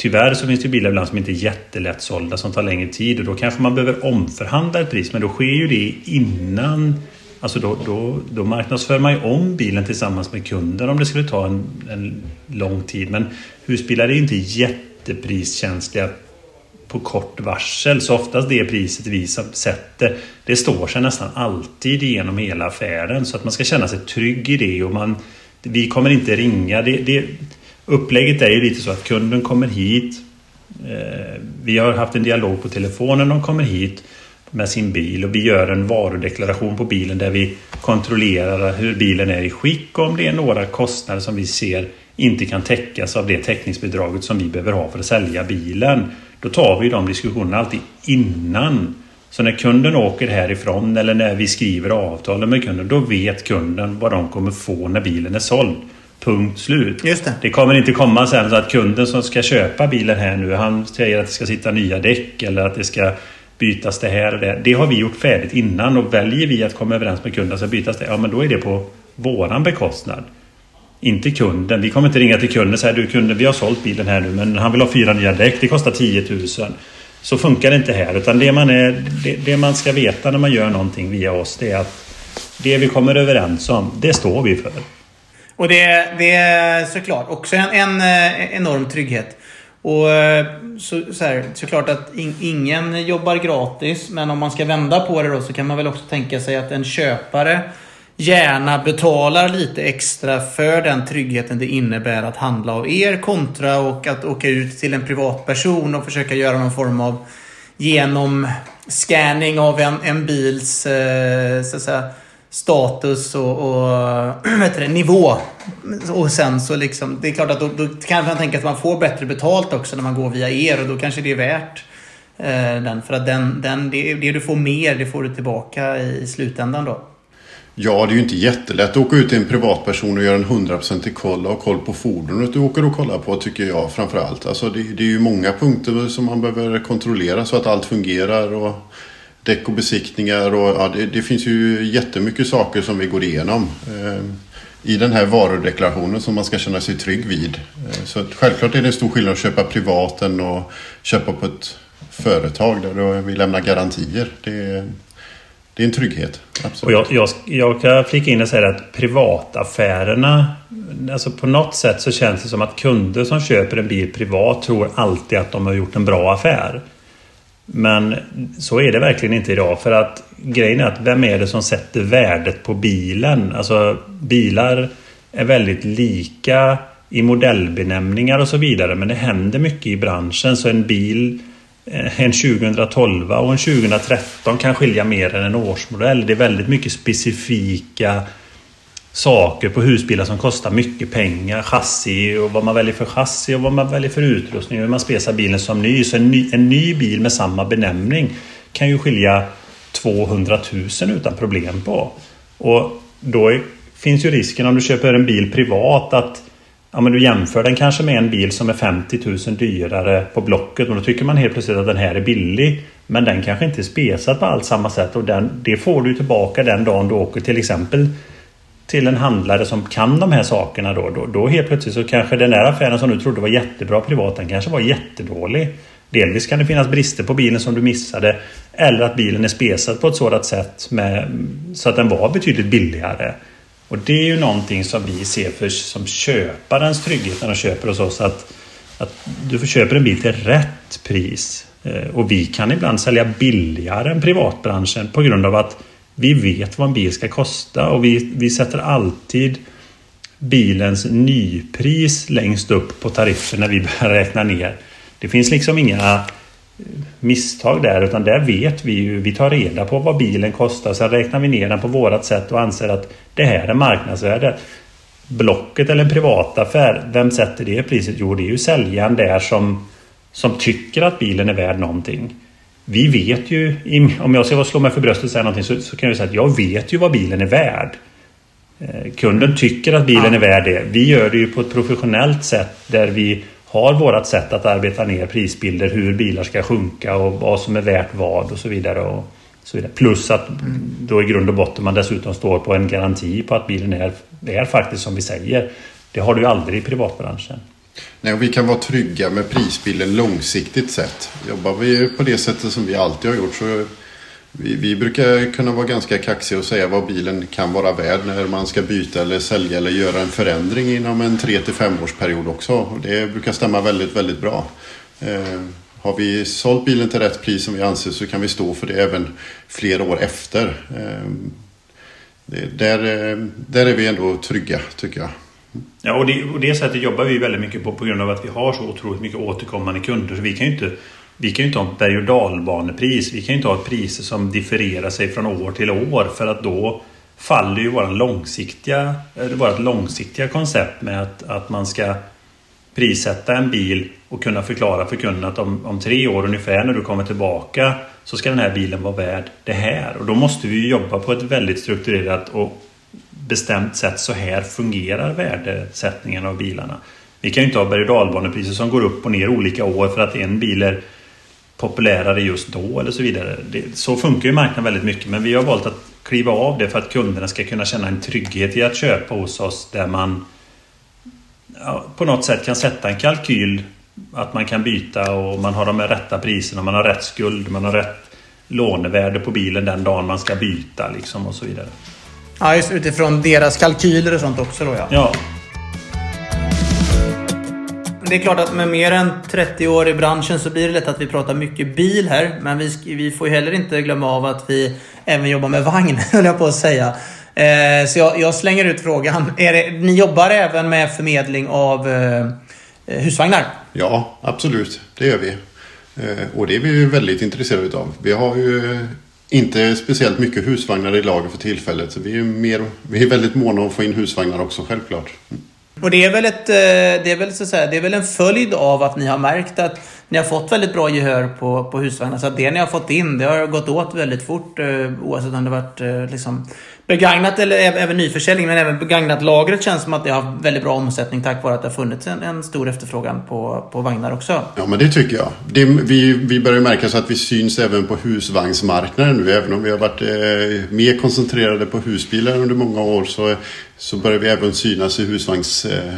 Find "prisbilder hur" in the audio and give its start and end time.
285.26-286.14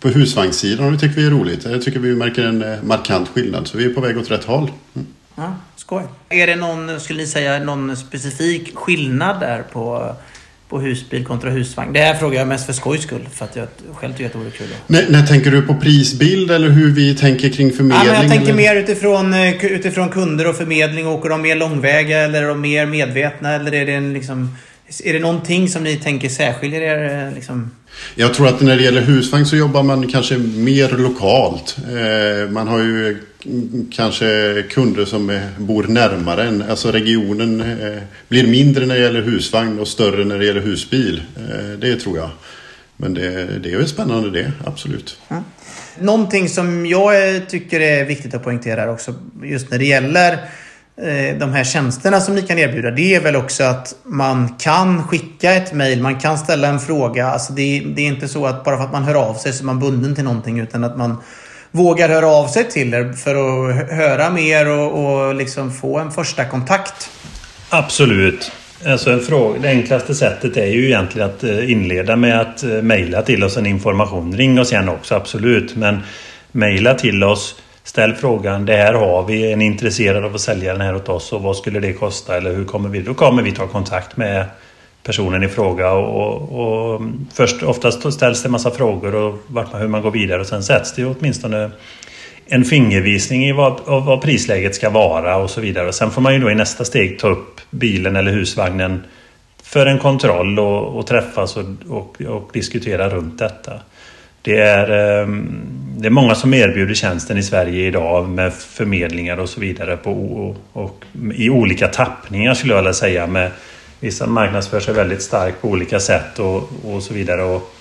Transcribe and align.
på 0.00 0.08
husvagnssidan 0.08 0.86
och 0.86 0.92
det 0.92 0.98
tycker 0.98 1.16
vi 1.16 1.26
är 1.26 1.30
roligt. 1.30 1.64
Jag 1.64 1.82
tycker 1.82 1.98
vi 1.98 2.14
märker 2.14 2.44
en 2.44 2.62
eh, 2.62 2.82
markant 2.82 3.28
skillnad. 3.28 3.68
Så 3.68 3.78
vi 3.78 3.84
är 3.84 3.90
på 3.90 4.00
väg 4.00 4.18
åt 4.18 4.30
rätt 4.30 4.44
håll. 4.44 4.70
Mm. 4.94 5.06
Ja, 5.36 5.54
skoj. 5.76 6.02
Är 6.28 6.46
det 6.46 6.56
någon, 6.56 7.00
skulle 7.00 7.18
ni 7.20 7.26
säga, 7.26 7.58
någon 7.58 7.96
specifik 7.96 8.74
skillnad 8.76 9.40
där 9.40 9.62
på, 9.72 10.14
på 10.68 10.80
husbil 10.80 11.24
kontra 11.26 11.50
husvagn? 11.50 11.92
Det 11.92 12.00
här 12.00 12.14
frågar 12.14 12.38
jag 12.38 12.48
mest 12.48 12.66
för 12.66 12.72
skojs 12.72 13.02
skull. 13.02 13.28
För 13.32 13.44
att 13.44 13.56
jag 13.56 13.68
själv 13.94 14.12
tycker 14.12 14.26
att 14.26 14.32
det 14.32 14.38
vore 14.38 14.50
kul. 14.50 14.66
När, 14.86 15.04
när 15.10 15.26
tänker 15.26 15.50
du 15.50 15.62
på 15.62 15.74
prisbild 15.74 16.50
eller 16.50 16.68
hur 16.68 16.94
vi 16.94 17.14
tänker 17.14 17.48
kring 17.48 17.68
Ja, 17.68 17.74
förmedling? 17.76 18.06
men 18.06 18.14
jag 18.22 18.30
tänker 18.30 18.44
eller? 18.44 18.54
mer 18.54 18.76
utifrån, 18.76 19.34
eh, 19.34 19.64
utifrån 19.64 20.08
kunder 20.08 20.46
och 20.48 20.56
förmedling. 20.56 21.06
Åker 21.06 21.28
de 21.28 21.42
mer 21.42 21.56
långväga 21.56 22.18
eller 22.18 22.42
är 22.42 22.48
de 22.48 22.60
mer 22.60 22.86
medvetna? 22.86 23.52
Eller 23.52 23.74
är 23.74 23.86
det, 23.86 23.92
en, 23.94 24.12
liksom, 24.12 24.56
är 25.04 25.12
det 25.12 25.18
någonting 25.18 25.68
som 25.68 25.82
ni 25.84 25.96
tänker 25.96 26.28
särskiljer 26.28 26.80
er? 26.80 27.32
Liksom? 27.34 27.70
Jag 28.14 28.34
tror 28.34 28.48
att 28.48 28.60
när 28.60 28.76
det 28.76 28.82
gäller 28.82 29.00
husvagn 29.00 29.46
så 29.46 29.56
jobbar 29.56 29.82
man 29.82 30.08
kanske 30.08 30.38
mer 30.38 30.88
lokalt. 30.88 31.76
Eh, 31.78 32.50
Man 32.50 32.68
har 32.68 32.78
ju 32.78 33.18
mm, 33.44 33.90
kanske 33.92 34.62
kunder 34.70 35.04
som 35.04 35.40
bor 35.58 35.82
närmare 35.84 36.44
en. 36.44 36.62
Alltså 36.62 36.90
regionen 36.92 37.60
eh, 37.60 38.02
blir 38.28 38.46
mindre 38.46 38.86
när 38.86 38.94
det 38.94 39.00
gäller 39.00 39.22
husvagn 39.22 39.78
och 39.80 39.88
större 39.88 40.24
när 40.24 40.38
det 40.38 40.44
gäller 40.44 40.60
husbil. 40.60 41.22
Eh, 41.36 41.78
Det 41.78 41.96
tror 41.96 42.18
jag. 42.18 42.30
Men 42.96 43.14
det, 43.14 43.58
det 43.58 43.72
är 43.72 43.76
väl 43.76 43.88
spännande 43.88 44.30
det, 44.30 44.52
absolut. 44.64 45.18
Någonting 45.98 46.48
som 46.48 46.86
jag 46.86 47.48
tycker 47.48 47.80
är 47.80 48.04
viktigt 48.04 48.34
att 48.34 48.44
poängtera 48.44 48.90
också, 48.90 49.14
just 49.42 49.70
när 49.70 49.78
det 49.78 49.84
gäller 49.84 50.38
Eh, 50.96 51.38
de 51.38 51.52
här 51.52 51.64
tjänsterna 51.64 52.20
som 52.20 52.34
ni 52.34 52.42
kan 52.42 52.58
erbjuda, 52.58 52.90
det 52.90 53.14
är 53.14 53.20
väl 53.20 53.36
också 53.36 53.64
att 53.64 53.94
man 54.04 54.54
kan 54.58 55.02
skicka 55.02 55.52
ett 55.52 55.72
mejl, 55.72 56.02
man 56.02 56.20
kan 56.20 56.38
ställa 56.38 56.68
en 56.68 56.80
fråga. 56.80 57.26
Alltså 57.26 57.52
det, 57.52 57.82
det 57.86 58.02
är 58.02 58.06
inte 58.06 58.28
så 58.28 58.46
att 58.46 58.64
bara 58.64 58.76
för 58.76 58.84
att 58.84 58.92
man 58.92 59.04
hör 59.04 59.14
av 59.14 59.34
sig 59.34 59.52
så 59.52 59.62
är 59.62 59.66
man 59.66 59.80
bunden 59.80 60.14
till 60.14 60.24
någonting, 60.24 60.58
utan 60.58 60.84
att 60.84 60.96
man 60.96 61.16
vågar 61.70 62.08
höra 62.08 62.26
av 62.26 62.48
sig 62.48 62.70
till 62.70 62.94
er 62.94 63.12
för 63.12 63.34
att 63.34 63.90
höra 63.90 64.30
mer 64.30 64.68
och, 64.68 65.04
och 65.04 65.34
liksom 65.34 65.72
få 65.72 65.98
en 65.98 66.10
första 66.10 66.44
kontakt. 66.44 67.10
Absolut. 67.70 68.52
Alltså 68.86 69.10
en 69.10 69.20
fråga, 69.20 69.60
det 69.60 69.68
enklaste 69.68 70.14
sättet 70.14 70.56
är 70.56 70.66
ju 70.66 70.86
egentligen 70.86 71.30
att 71.30 71.44
eh, 71.44 71.70
inleda 71.70 72.16
med 72.16 72.40
att 72.40 72.62
eh, 72.62 72.70
mejla 72.70 73.22
till 73.22 73.44
oss 73.44 73.56
en 73.56 73.66
information. 73.66 74.36
Ring 74.36 74.60
oss 74.60 74.72
gärna 74.72 74.92
också, 74.92 75.14
absolut. 75.14 75.76
Men 75.76 76.02
mejla 76.52 76.94
till 76.94 77.24
oss. 77.24 77.56
Ställ 77.94 78.14
frågan, 78.14 78.66
det 78.66 78.76
här 78.76 78.94
har 78.94 79.24
vi, 79.24 79.52
är 79.52 79.56
ni 79.56 79.64
intresserade 79.64 80.26
av 80.26 80.34
att 80.34 80.40
sälja 80.40 80.72
den 80.72 80.80
här 80.80 80.96
åt 80.96 81.08
oss 81.08 81.32
och 81.32 81.42
vad 81.42 81.56
skulle 81.56 81.80
det 81.80 81.92
kosta 81.92 82.36
eller 82.36 82.54
hur 82.54 82.64
kommer 82.64 82.88
vi? 82.88 83.00
Då 83.00 83.14
kommer 83.14 83.42
vi 83.42 83.52
ta 83.52 83.66
kontakt 83.66 84.16
med 84.16 84.44
personen 85.02 85.42
i 85.42 85.48
fråga 85.48 85.92
och, 85.92 86.52
och, 86.52 86.94
och 86.94 87.02
först 87.34 87.62
oftast 87.62 88.12
ställs 88.12 88.42
det 88.42 88.46
en 88.46 88.52
massa 88.52 88.70
frågor 88.70 89.14
och 89.14 89.38
vart 89.46 89.72
man, 89.72 89.80
hur 89.80 89.88
man 89.88 90.02
går 90.02 90.10
vidare 90.10 90.40
och 90.40 90.46
sen 90.46 90.62
sätts 90.62 90.94
det 90.94 91.04
åtminstone 91.04 91.70
en 92.46 92.64
fingervisning 92.64 93.44
i 93.44 93.52
vad, 93.52 93.80
av 93.86 94.04
vad 94.04 94.22
prisläget 94.22 94.74
ska 94.74 94.90
vara 94.90 95.36
och 95.36 95.50
så 95.50 95.60
vidare. 95.60 95.88
Och 95.88 95.94
sen 95.94 96.10
får 96.10 96.20
man 96.20 96.34
ju 96.34 96.40
då 96.40 96.50
i 96.50 96.54
nästa 96.54 96.84
steg 96.84 97.18
ta 97.18 97.28
upp 97.28 97.60
bilen 97.70 98.16
eller 98.16 98.32
husvagnen 98.32 99.04
för 99.62 99.86
en 99.86 99.98
kontroll 99.98 100.58
och, 100.58 100.98
och 100.98 101.06
träffas 101.06 101.56
och, 101.56 101.64
och, 101.88 102.20
och 102.20 102.50
diskutera 102.52 103.08
runt 103.08 103.38
detta. 103.38 103.72
Det 104.42 104.58
är, 104.58 104.90
ehm, 105.22 105.83
det 105.98 106.08
är 106.08 106.10
många 106.10 106.34
som 106.34 106.54
erbjuder 106.54 106.94
tjänsten 106.94 107.38
i 107.38 107.42
Sverige 107.42 107.86
idag 107.86 108.28
med 108.28 108.52
förmedlingar 108.52 109.36
och 109.36 109.48
så 109.48 109.60
vidare 109.60 109.96
på, 109.96 110.12
och, 110.12 110.56
och 110.82 111.04
i 111.34 111.50
olika 111.50 111.88
tappningar 111.88 112.54
skulle 112.54 112.72
jag 112.72 112.80
vilja 112.80 112.92
säga. 112.92 113.26
Med, 113.26 113.50
vissa 114.00 114.26
marknadsför 114.26 114.80
sig 114.80 114.94
väldigt 114.94 115.22
starkt 115.22 115.62
på 115.62 115.68
olika 115.68 116.00
sätt 116.00 116.38
och, 116.38 116.70
och 116.84 117.02
så 117.02 117.14
vidare. 117.14 117.42
Och, 117.42 117.74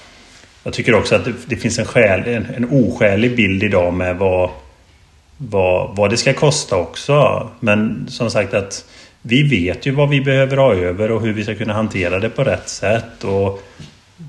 jag 0.63 0.73
tycker 0.73 0.95
också 0.95 1.15
att 1.15 1.25
det, 1.25 1.33
det 1.45 1.55
finns 1.55 1.79
en, 1.79 1.85
skäl, 1.85 2.27
en, 2.27 2.45
en 2.55 2.69
oskälig 2.71 3.35
bild 3.35 3.63
idag 3.63 3.93
med 3.93 4.17
vad, 4.17 4.49
vad, 5.37 5.95
vad 5.95 6.09
det 6.09 6.17
ska 6.17 6.33
kosta 6.33 6.75
också. 6.75 7.49
Men 7.59 8.07
som 8.09 8.31
sagt 8.31 8.53
att 8.53 8.85
vi 9.21 9.43
vet 9.43 9.85
ju 9.85 9.91
vad 9.91 10.09
vi 10.09 10.21
behöver 10.21 10.57
ha 10.57 10.73
över 10.73 11.11
och 11.11 11.21
hur 11.21 11.33
vi 11.33 11.43
ska 11.43 11.55
kunna 11.55 11.73
hantera 11.73 12.19
det 12.19 12.29
på 12.29 12.43
rätt 12.43 12.69
sätt. 12.69 13.23
Och 13.23 13.63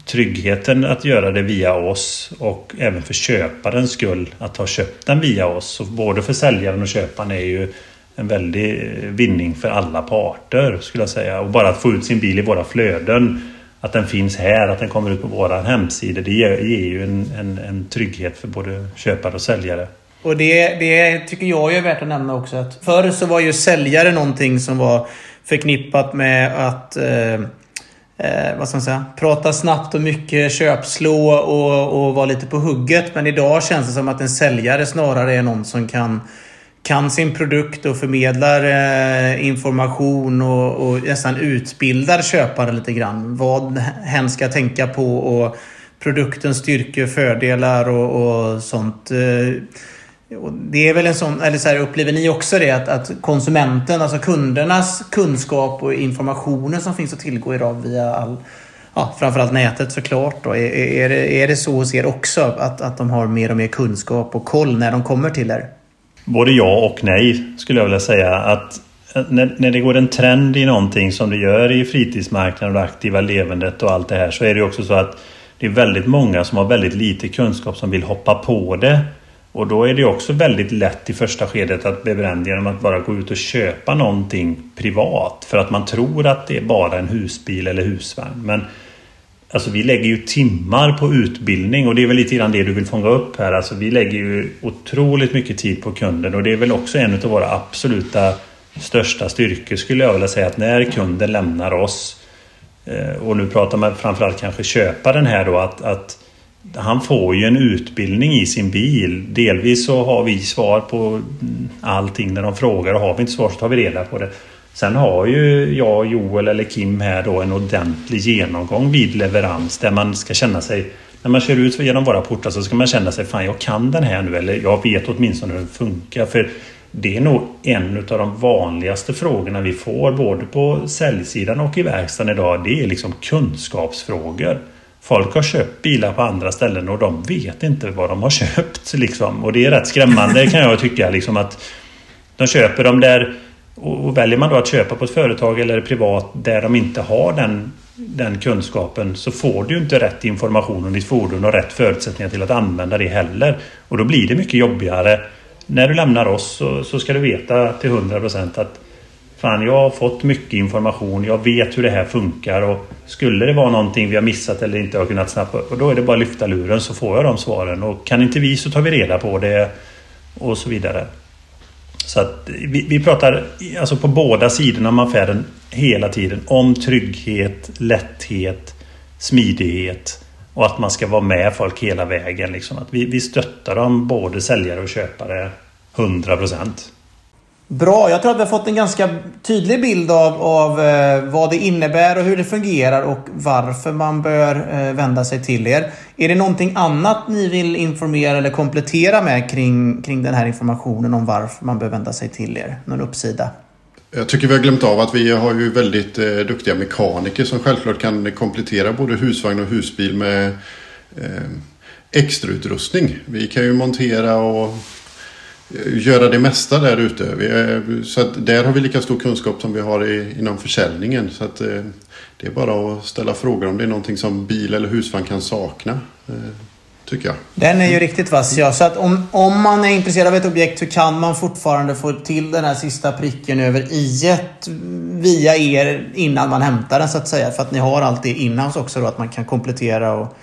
tryggheten 0.05 0.85
att 0.85 1.05
göra 1.05 1.31
det 1.31 1.43
via 1.43 1.75
oss 1.75 2.33
och 2.39 2.75
även 2.79 3.03
för 3.03 3.15
köparens 3.15 3.91
skull 3.91 4.35
att 4.39 4.57
ha 4.57 4.67
köpt 4.67 5.07
den 5.07 5.21
via 5.21 5.47
oss. 5.47 5.67
Så 5.67 5.85
både 5.85 6.23
för 6.23 6.33
säljaren 6.33 6.83
och 6.83 6.89
köparen 6.89 7.31
är 7.31 7.45
ju 7.45 7.73
en 8.17 8.29
väldig 8.29 8.71
eh, 8.71 9.11
vinning 9.11 9.55
för 9.55 9.69
alla 9.69 10.03
parter 10.03 10.79
skulle 10.81 11.03
jag 11.03 11.09
säga. 11.09 11.41
Och 11.41 11.51
bara 11.51 11.69
att 11.69 11.83
få 11.83 11.93
ut 11.93 12.05
sin 12.05 12.21
bil 12.21 12.39
i 12.39 12.43
våra 12.43 12.65
flöden 12.65 13.51
att 13.81 13.93
den 13.93 14.07
finns 14.07 14.37
här, 14.37 14.69
att 14.69 14.79
den 14.79 14.89
kommer 14.89 15.11
ut 15.11 15.23
på 15.23 15.29
våra 15.29 15.63
hemsida. 15.63 16.21
Det 16.21 16.33
ger, 16.33 16.51
ger 16.51 16.87
ju 16.87 17.03
en, 17.03 17.33
en, 17.39 17.59
en 17.59 17.89
trygghet 17.89 18.39
för 18.39 18.49
både 18.49 18.87
köpare 18.97 19.35
och 19.35 19.41
säljare. 19.41 19.89
Och 20.23 20.37
det, 20.37 20.69
det 20.69 21.19
tycker 21.19 21.47
jag 21.47 21.77
är 21.77 21.83
värt 21.83 22.03
att 22.03 22.09
nämna 22.09 22.35
också. 22.35 22.57
Att 22.57 22.85
förr 22.85 23.11
så 23.11 23.27
var 23.27 23.41
ju 23.41 23.53
säljare 23.53 24.13
någonting 24.13 24.61
som 24.61 24.79
var 24.79 25.07
förknippat 25.45 26.15
med 26.15 26.67
att 26.69 26.97
eh, 26.97 27.41
eh, 28.19 28.59
vad 28.59 28.69
ska 28.69 28.77
man 28.77 28.83
säga, 28.83 29.05
prata 29.17 29.53
snabbt 29.53 29.95
och 29.95 30.01
mycket, 30.01 30.53
köpslå 30.53 31.29
och, 31.29 32.07
och 32.07 32.15
vara 32.15 32.27
lite 32.27 32.47
på 32.47 32.57
hugget. 32.57 33.15
Men 33.15 33.27
idag 33.27 33.63
känns 33.63 33.87
det 33.87 33.93
som 33.93 34.09
att 34.09 34.21
en 34.21 34.29
säljare 34.29 34.87
snarare 34.87 35.35
är 35.35 35.43
någon 35.43 35.65
som 35.65 35.89
kan 35.89 36.21
kan 36.85 37.11
sin 37.11 37.35
produkt 37.35 37.87
och 37.87 37.97
förmedlar 37.97 38.65
eh, 38.65 39.47
information 39.47 40.43
och, 40.43 40.89
och 40.89 41.03
nästan 41.03 41.37
utbildar 41.37 42.23
köpare 42.23 42.73
lite 42.73 42.93
grann. 42.93 43.37
Vad 43.37 43.79
hen 43.79 44.31
ska 44.31 44.49
tänka 44.49 44.87
på 44.87 45.17
och 45.17 45.57
produktens 46.03 46.59
styrkor, 46.59 47.07
fördelar 47.07 47.89
och, 47.89 48.55
och 48.55 48.63
sånt. 48.63 49.11
Eh, 49.11 49.63
och 50.37 50.53
det 50.53 50.89
är 50.89 50.95
väl 50.95 51.07
en 51.07 51.15
sån, 51.15 51.41
eller 51.41 51.59
så 51.59 51.69
här, 51.69 51.79
upplever 51.79 52.13
ni 52.13 52.29
också 52.29 52.59
det 52.59 52.71
att, 52.71 52.89
att 52.89 53.11
konsumenten, 53.21 54.03
alltså 54.03 54.19
kundernas 54.19 55.03
kunskap 55.11 55.83
och 55.83 55.95
informationen 55.95 56.81
som 56.81 56.95
finns 56.95 57.13
att 57.13 57.21
tillgå 57.21 57.55
idag 57.55 57.83
via 57.85 58.15
all, 58.15 58.37
ja, 58.95 59.15
framförallt 59.19 59.53
nätet 59.53 59.93
såklart 59.93 60.45
då. 60.45 60.57
Är, 60.57 60.75
är, 60.75 61.09
det, 61.09 61.43
är 61.43 61.49
det 61.49 61.57
så 61.57 61.73
hos 61.73 61.95
er 61.95 62.07
också? 62.07 62.43
Att, 62.59 62.81
att 62.81 62.99
de 62.99 63.11
har 63.11 63.27
mer 63.27 63.51
och 63.51 63.57
mer 63.57 63.67
kunskap 63.67 64.35
och 64.35 64.45
koll 64.45 64.79
när 64.79 64.93
de 64.93 65.03
kommer 65.03 65.31
till 65.31 65.51
er? 65.51 65.67
Både 66.25 66.53
ja 66.53 66.91
och 66.91 67.05
nej 67.05 67.55
skulle 67.59 67.81
jag 67.81 67.85
vilja 67.85 68.01
säga. 68.01 68.35
Att 68.35 68.81
när, 69.29 69.57
när 69.59 69.71
det 69.71 69.81
går 69.81 69.97
en 69.97 70.09
trend 70.09 70.57
i 70.57 70.67
någonting 70.67 71.13
som 71.13 71.31
det 71.31 71.37
gör 71.37 71.73
i 71.73 71.85
fritidsmarknaden 71.85 72.77
och 72.77 72.83
det 72.83 72.89
aktiva 72.89 73.21
levandet 73.21 73.83
och 73.83 73.91
allt 73.91 74.09
det 74.09 74.17
här 74.17 74.31
så 74.31 74.45
är 74.45 74.55
det 74.55 74.63
också 74.63 74.83
så 74.83 74.95
att 74.95 75.17
det 75.59 75.67
är 75.67 75.71
väldigt 75.71 76.07
många 76.07 76.45
som 76.45 76.59
har 76.59 76.65
väldigt 76.65 76.95
lite 76.95 77.29
kunskap 77.29 77.77
som 77.77 77.91
vill 77.91 78.03
hoppa 78.03 78.35
på 78.35 78.77
det. 78.77 79.01
Och 79.55 79.67
då 79.67 79.85
är 79.85 79.95
det 79.95 80.05
också 80.05 80.33
väldigt 80.33 80.73
lätt 80.73 81.11
i 81.11 81.13
första 81.13 81.47
skedet 81.47 81.85
att 81.85 82.03
bli 82.03 82.15
bränd 82.15 82.47
genom 82.47 82.67
att 82.67 82.81
bara 82.81 82.99
gå 82.99 83.15
ut 83.15 83.31
och 83.31 83.37
köpa 83.37 83.95
någonting 83.95 84.71
privat. 84.77 85.47
För 85.51 85.59
att 85.59 85.71
man 85.71 85.87
tror 85.87 86.27
att 86.27 86.47
det 86.47 86.57
är 86.57 86.63
bara 86.63 86.99
en 86.99 87.09
husbil 87.09 87.67
eller 87.67 87.83
husvagn. 87.85 88.43
Men 88.43 88.61
Alltså 89.51 89.71
vi 89.71 89.83
lägger 89.83 90.05
ju 90.05 90.17
timmar 90.17 90.93
på 90.93 91.15
utbildning 91.15 91.89
och 91.89 91.95
det 91.95 92.03
är 92.03 92.07
väl 92.07 92.17
lite 92.17 92.35
grann 92.35 92.53
det 92.53 92.63
du 92.63 92.73
vill 92.73 92.87
fånga 92.87 93.09
upp 93.09 93.39
här. 93.39 93.53
Alltså 93.53 93.75
vi 93.75 93.91
lägger 93.91 94.19
ju 94.19 94.51
otroligt 94.61 95.35
mycket 95.35 95.59
tid 95.59 95.83
på 95.83 95.93
kunden 95.93 96.35
och 96.35 96.43
det 96.43 96.53
är 96.53 96.57
väl 96.57 96.73
också 96.73 96.99
en 96.99 97.15
av 97.15 97.31
våra 97.31 97.51
absoluta 97.51 98.35
största 98.81 99.29
styrkor 99.29 99.77
skulle 99.77 100.05
jag 100.05 100.13
vilja 100.13 100.29
säga 100.29 100.47
att 100.47 100.57
när 100.57 100.85
kunden 100.85 101.33
lämnar 101.33 101.73
oss 101.73 102.21
eh, 102.85 103.23
och 103.23 103.37
nu 103.37 103.47
pratar 103.47 103.79
man 103.79 103.97
framförallt 103.97 104.41
kanske 104.41 104.65
köparen 104.65 105.27
här 105.27 105.45
då 105.45 105.59
att, 105.59 105.83
att 105.83 106.19
han 106.75 107.01
får 107.01 107.37
ju 107.37 107.45
en 107.45 107.57
utbildning 107.57 108.33
i 108.33 108.47
sin 108.47 108.71
bil. 108.71 109.25
Delvis 109.29 109.87
så 109.87 110.05
har 110.05 110.25
vi 110.25 110.39
svar 110.39 110.81
på 110.81 111.21
allting 111.81 112.35
när 112.35 112.43
de 112.43 112.57
frågar 112.57 112.95
och 112.95 113.01
har 113.01 113.15
vi 113.15 113.21
inte 113.21 113.33
svar 113.33 113.49
så 113.49 113.55
tar 113.55 113.69
vi 113.69 113.77
reda 113.77 114.05
på 114.05 114.19
det. 114.19 114.31
Sen 114.73 114.97
har 114.97 115.27
ju 115.27 115.75
jag, 115.75 116.07
Joel 116.07 116.49
eller 116.49 116.65
Kim 116.65 117.01
här 117.01 117.23
då 117.23 117.43
en 117.43 117.53
ordentlig 117.53 118.21
genomgång 118.21 118.93
vid 118.93 119.17
leverans 119.17 119.79
där 119.79 119.91
man 119.91 120.15
ska 120.15 120.35
känna 120.35 120.61
sig 120.61 120.87
när 121.23 121.31
man 121.31 121.41
kör 121.41 121.57
ut 121.57 121.79
genom 121.79 122.05
våra 122.05 122.21
portar 122.21 122.51
så 122.51 122.63
ska 122.63 122.77
man 122.77 122.87
känna 122.87 123.13
sig 123.13 123.25
fan 123.25 123.45
jag 123.45 123.59
kan 123.59 123.91
den 123.91 124.03
här 124.03 124.23
nu 124.23 124.37
eller 124.37 124.61
jag 124.63 124.83
vet 124.83 125.09
åtminstone 125.09 125.53
hur 125.53 125.61
den 125.61 125.69
funkar. 125.69 126.27
För 126.27 126.51
det 126.91 127.17
är 127.17 127.21
nog 127.21 127.43
en 127.63 127.97
av 127.97 128.19
de 128.19 128.37
vanligaste 128.37 129.13
frågorna 129.13 129.61
vi 129.61 129.73
får 129.73 130.13
både 130.13 130.47
på 130.47 130.89
säljsidan 130.89 131.61
och 131.61 131.79
i 131.79 131.83
verkstaden 131.83 132.33
idag. 132.33 132.65
Det 132.65 132.83
är 132.83 132.87
liksom 132.87 133.13
kunskapsfrågor. 133.21 134.59
Folk 135.05 135.35
har 135.35 135.43
köpt 135.43 135.83
bilar 135.83 136.13
på 136.13 136.23
andra 136.23 136.53
ställen 136.53 136.89
och 136.89 136.99
de 136.99 137.23
vet 137.23 137.63
inte 137.63 137.91
vad 137.91 138.11
de 138.11 138.23
har 138.23 138.31
köpt. 138.31 138.95
Liksom. 138.95 139.45
Och 139.45 139.53
det 139.53 139.67
är 139.67 139.71
rätt 139.71 139.87
skrämmande 139.87 140.47
kan 140.47 140.61
jag 140.61 140.79
tycka. 140.79 141.11
Liksom 141.11 141.37
att 141.37 141.65
de 142.37 142.47
köper 142.47 142.85
dem 142.85 143.01
där 143.01 143.35
och 143.75 144.19
väljer 144.19 144.39
man 144.39 144.51
då 144.51 144.57
att 144.57 144.69
köpa 144.69 144.95
på 144.95 145.05
ett 145.05 145.11
företag 145.11 145.61
eller 145.61 145.81
privat 145.81 146.31
där 146.33 146.63
de 146.63 146.77
inte 146.77 147.01
har 147.01 147.33
den, 147.33 147.73
den 147.97 148.39
kunskapen 148.39 149.17
så 149.17 149.31
får 149.31 149.65
du 149.65 149.79
inte 149.79 149.99
rätt 149.99 150.25
information 150.25 150.85
om 150.85 150.93
ditt 150.93 151.07
fordon 151.07 151.45
och 151.45 151.53
rätt 151.53 151.73
förutsättningar 151.73 152.31
till 152.31 152.43
att 152.43 152.51
använda 152.51 152.99
det 152.99 153.09
heller. 153.09 153.59
Och 153.89 153.99
då 153.99 154.05
blir 154.05 154.29
det 154.29 154.35
mycket 154.35 154.55
jobbigare. 154.55 155.21
När 155.67 155.89
du 155.89 155.95
lämnar 155.95 156.27
oss 156.27 156.57
så, 156.57 156.85
så 156.85 157.01
ska 157.01 157.13
du 157.13 157.21
veta 157.21 157.73
till 157.73 157.91
100% 157.91 158.61
att 158.61 158.81
Fan, 159.45 159.63
jag 159.63 159.73
har 159.73 159.91
fått 159.91 160.23
mycket 160.23 160.53
information. 160.53 161.25
Jag 161.25 161.45
vet 161.45 161.79
hur 161.79 161.83
det 161.83 161.91
här 161.91 162.05
funkar 162.05 162.63
och 162.63 162.87
skulle 163.07 163.47
det 163.47 163.53
vara 163.53 163.71
någonting 163.71 164.11
vi 164.11 164.15
har 164.15 164.23
missat 164.23 164.63
eller 164.63 164.79
inte 164.79 164.99
har 164.99 165.07
kunnat 165.07 165.31
snappa 165.31 165.59
upp, 165.59 165.79
då 165.79 165.91
är 165.91 165.95
det 165.95 166.03
bara 166.03 166.13
att 166.13 166.29
lyfta 166.29 166.47
luren 166.47 166.81
så 166.81 166.95
får 166.95 167.17
jag 167.17 167.25
de 167.25 167.39
svaren. 167.39 167.83
Och 167.83 168.07
kan 168.07 168.23
inte 168.23 168.41
vi 168.41 168.57
så 168.57 168.71
tar 168.71 168.81
vi 168.81 168.91
reda 168.91 169.19
på 169.19 169.39
det 169.39 169.71
och 170.39 170.59
så 170.59 170.69
vidare. 170.69 171.07
Så 172.05 172.21
att 172.21 172.49
vi, 172.49 172.87
vi 172.89 173.05
pratar 173.05 173.45
alltså 173.81 173.97
på 173.97 174.09
båda 174.09 174.51
sidorna 174.51 174.89
om 174.89 174.99
affären 174.99 175.45
hela 175.71 176.09
tiden 176.09 176.41
om 176.47 176.75
trygghet, 176.75 177.71
lätthet, 177.79 178.75
smidighet 179.19 180.25
och 180.55 180.67
att 180.67 180.79
man 180.79 180.91
ska 180.91 181.07
vara 181.07 181.23
med 181.23 181.55
folk 181.55 181.81
hela 181.81 182.05
vägen. 182.05 182.53
Liksom. 182.53 182.79
Att 182.79 182.89
vi, 182.91 183.05
vi 183.05 183.21
stöttar 183.21 183.75
dem, 183.75 184.09
både 184.09 184.41
säljare 184.41 184.81
och 184.81 184.89
köpare, 184.89 185.51
100 185.97 186.37
procent. 186.37 186.91
Bra, 187.69 188.11
jag 188.11 188.23
tror 188.23 188.31
att 188.31 188.37
vi 188.37 188.41
har 188.41 188.47
fått 188.47 188.69
en 188.69 188.75
ganska 188.75 189.09
tydlig 189.43 189.83
bild 189.83 190.11
av, 190.11 190.43
av 190.43 190.81
eh, 190.81 191.25
vad 191.25 191.51
det 191.51 191.57
innebär 191.57 192.19
och 192.19 192.25
hur 192.25 192.37
det 192.37 192.45
fungerar 192.45 193.03
och 193.03 193.29
varför 193.33 193.93
man 193.93 194.23
bör 194.23 194.57
eh, 194.73 194.95
vända 194.95 195.25
sig 195.25 195.45
till 195.45 195.67
er. 195.67 195.93
Är 196.17 196.29
det 196.29 196.35
någonting 196.35 196.73
annat 196.77 197.29
ni 197.29 197.49
vill 197.49 197.77
informera 197.77 198.39
eller 198.39 198.51
komplettera 198.51 199.23
med 199.23 199.51
kring, 199.51 200.03
kring 200.03 200.23
den 200.23 200.35
här 200.35 200.47
informationen 200.47 201.15
om 201.15 201.27
varför 201.27 201.65
man 201.65 201.79
bör 201.79 201.89
vända 201.89 202.13
sig 202.13 202.29
till 202.29 202.57
er? 202.57 202.77
Någon 202.85 203.01
uppsida? 203.01 203.51
Jag 204.11 204.29
tycker 204.29 204.47
vi 204.47 204.55
har 204.55 204.63
glömt 204.63 204.83
av 204.83 205.01
att 205.01 205.15
vi 205.15 205.31
har 205.31 205.55
ju 205.55 205.73
väldigt 205.73 206.19
eh, 206.19 206.25
duktiga 206.25 206.75
mekaniker 206.75 207.45
som 207.45 207.59
självklart 207.59 208.01
kan 208.01 208.33
komplettera 208.33 208.93
både 208.93 209.15
husvagn 209.15 209.61
och 209.61 209.67
husbil 209.67 210.15
med 210.15 210.47
eh, 211.17 211.43
extrautrustning. 212.11 213.19
Vi 213.27 213.47
kan 213.47 213.63
ju 213.63 213.73
montera 213.73 214.37
och 214.37 214.75
göra 215.87 216.29
det 216.29 216.39
mesta 216.39 216.79
där 216.79 216.97
ute. 216.97 217.25
Så 218.05 218.21
att 218.21 218.47
där 218.47 218.65
har 218.65 218.73
vi 218.73 218.81
lika 218.81 219.03
stor 219.03 219.21
kunskap 219.21 219.61
som 219.61 219.73
vi 219.73 219.81
har 219.81 220.05
i, 220.05 220.35
inom 220.39 220.59
försäljningen. 220.59 221.31
Så 221.31 221.45
att, 221.45 221.61
eh, 221.61 221.83
det 222.41 222.47
är 222.47 222.51
bara 222.51 222.93
att 222.93 223.05
ställa 223.05 223.35
frågor 223.35 223.69
om 223.69 223.79
det 223.79 223.85
är 223.85 223.89
någonting 223.89 224.17
som 224.17 224.47
bil 224.47 224.75
eller 224.75 224.89
husvagn 224.89 225.25
kan 225.25 225.41
sakna. 225.41 226.01
Eh, 226.29 226.35
tycker 227.05 227.27
jag. 227.27 227.37
Den 227.55 227.81
är 227.81 227.91
ju 227.91 227.99
riktigt 227.99 228.33
vass 228.33 228.57
ja. 228.57 228.73
Så 228.73 228.85
att 228.85 228.97
om, 228.97 229.29
om 229.31 229.61
man 229.61 229.85
är 229.85 229.89
intresserad 229.89 230.27
av 230.27 230.35
ett 230.35 230.47
objekt 230.47 230.79
så 230.79 230.87
kan 230.87 231.21
man 231.21 231.37
fortfarande 231.37 231.95
få 231.95 232.13
till 232.13 232.51
den 232.51 232.65
här 232.65 232.75
sista 232.75 233.13
pricken 233.13 233.61
över 233.61 233.93
i 233.93 234.37
via 235.21 235.57
er 235.57 236.09
innan 236.15 236.51
man 236.51 236.63
hämtar 236.63 236.99
den 236.99 237.09
så 237.09 237.19
att 237.19 237.29
säga. 237.29 237.51
För 237.51 237.63
att 237.63 237.71
ni 237.71 237.79
har 237.79 238.03
allt 238.03 238.23
det 238.23 238.33
innan 238.33 238.73
också 238.77 239.01
då 239.01 239.07
att 239.07 239.19
man 239.19 239.29
kan 239.29 239.45
komplettera 239.45 240.13
och... 240.13 240.37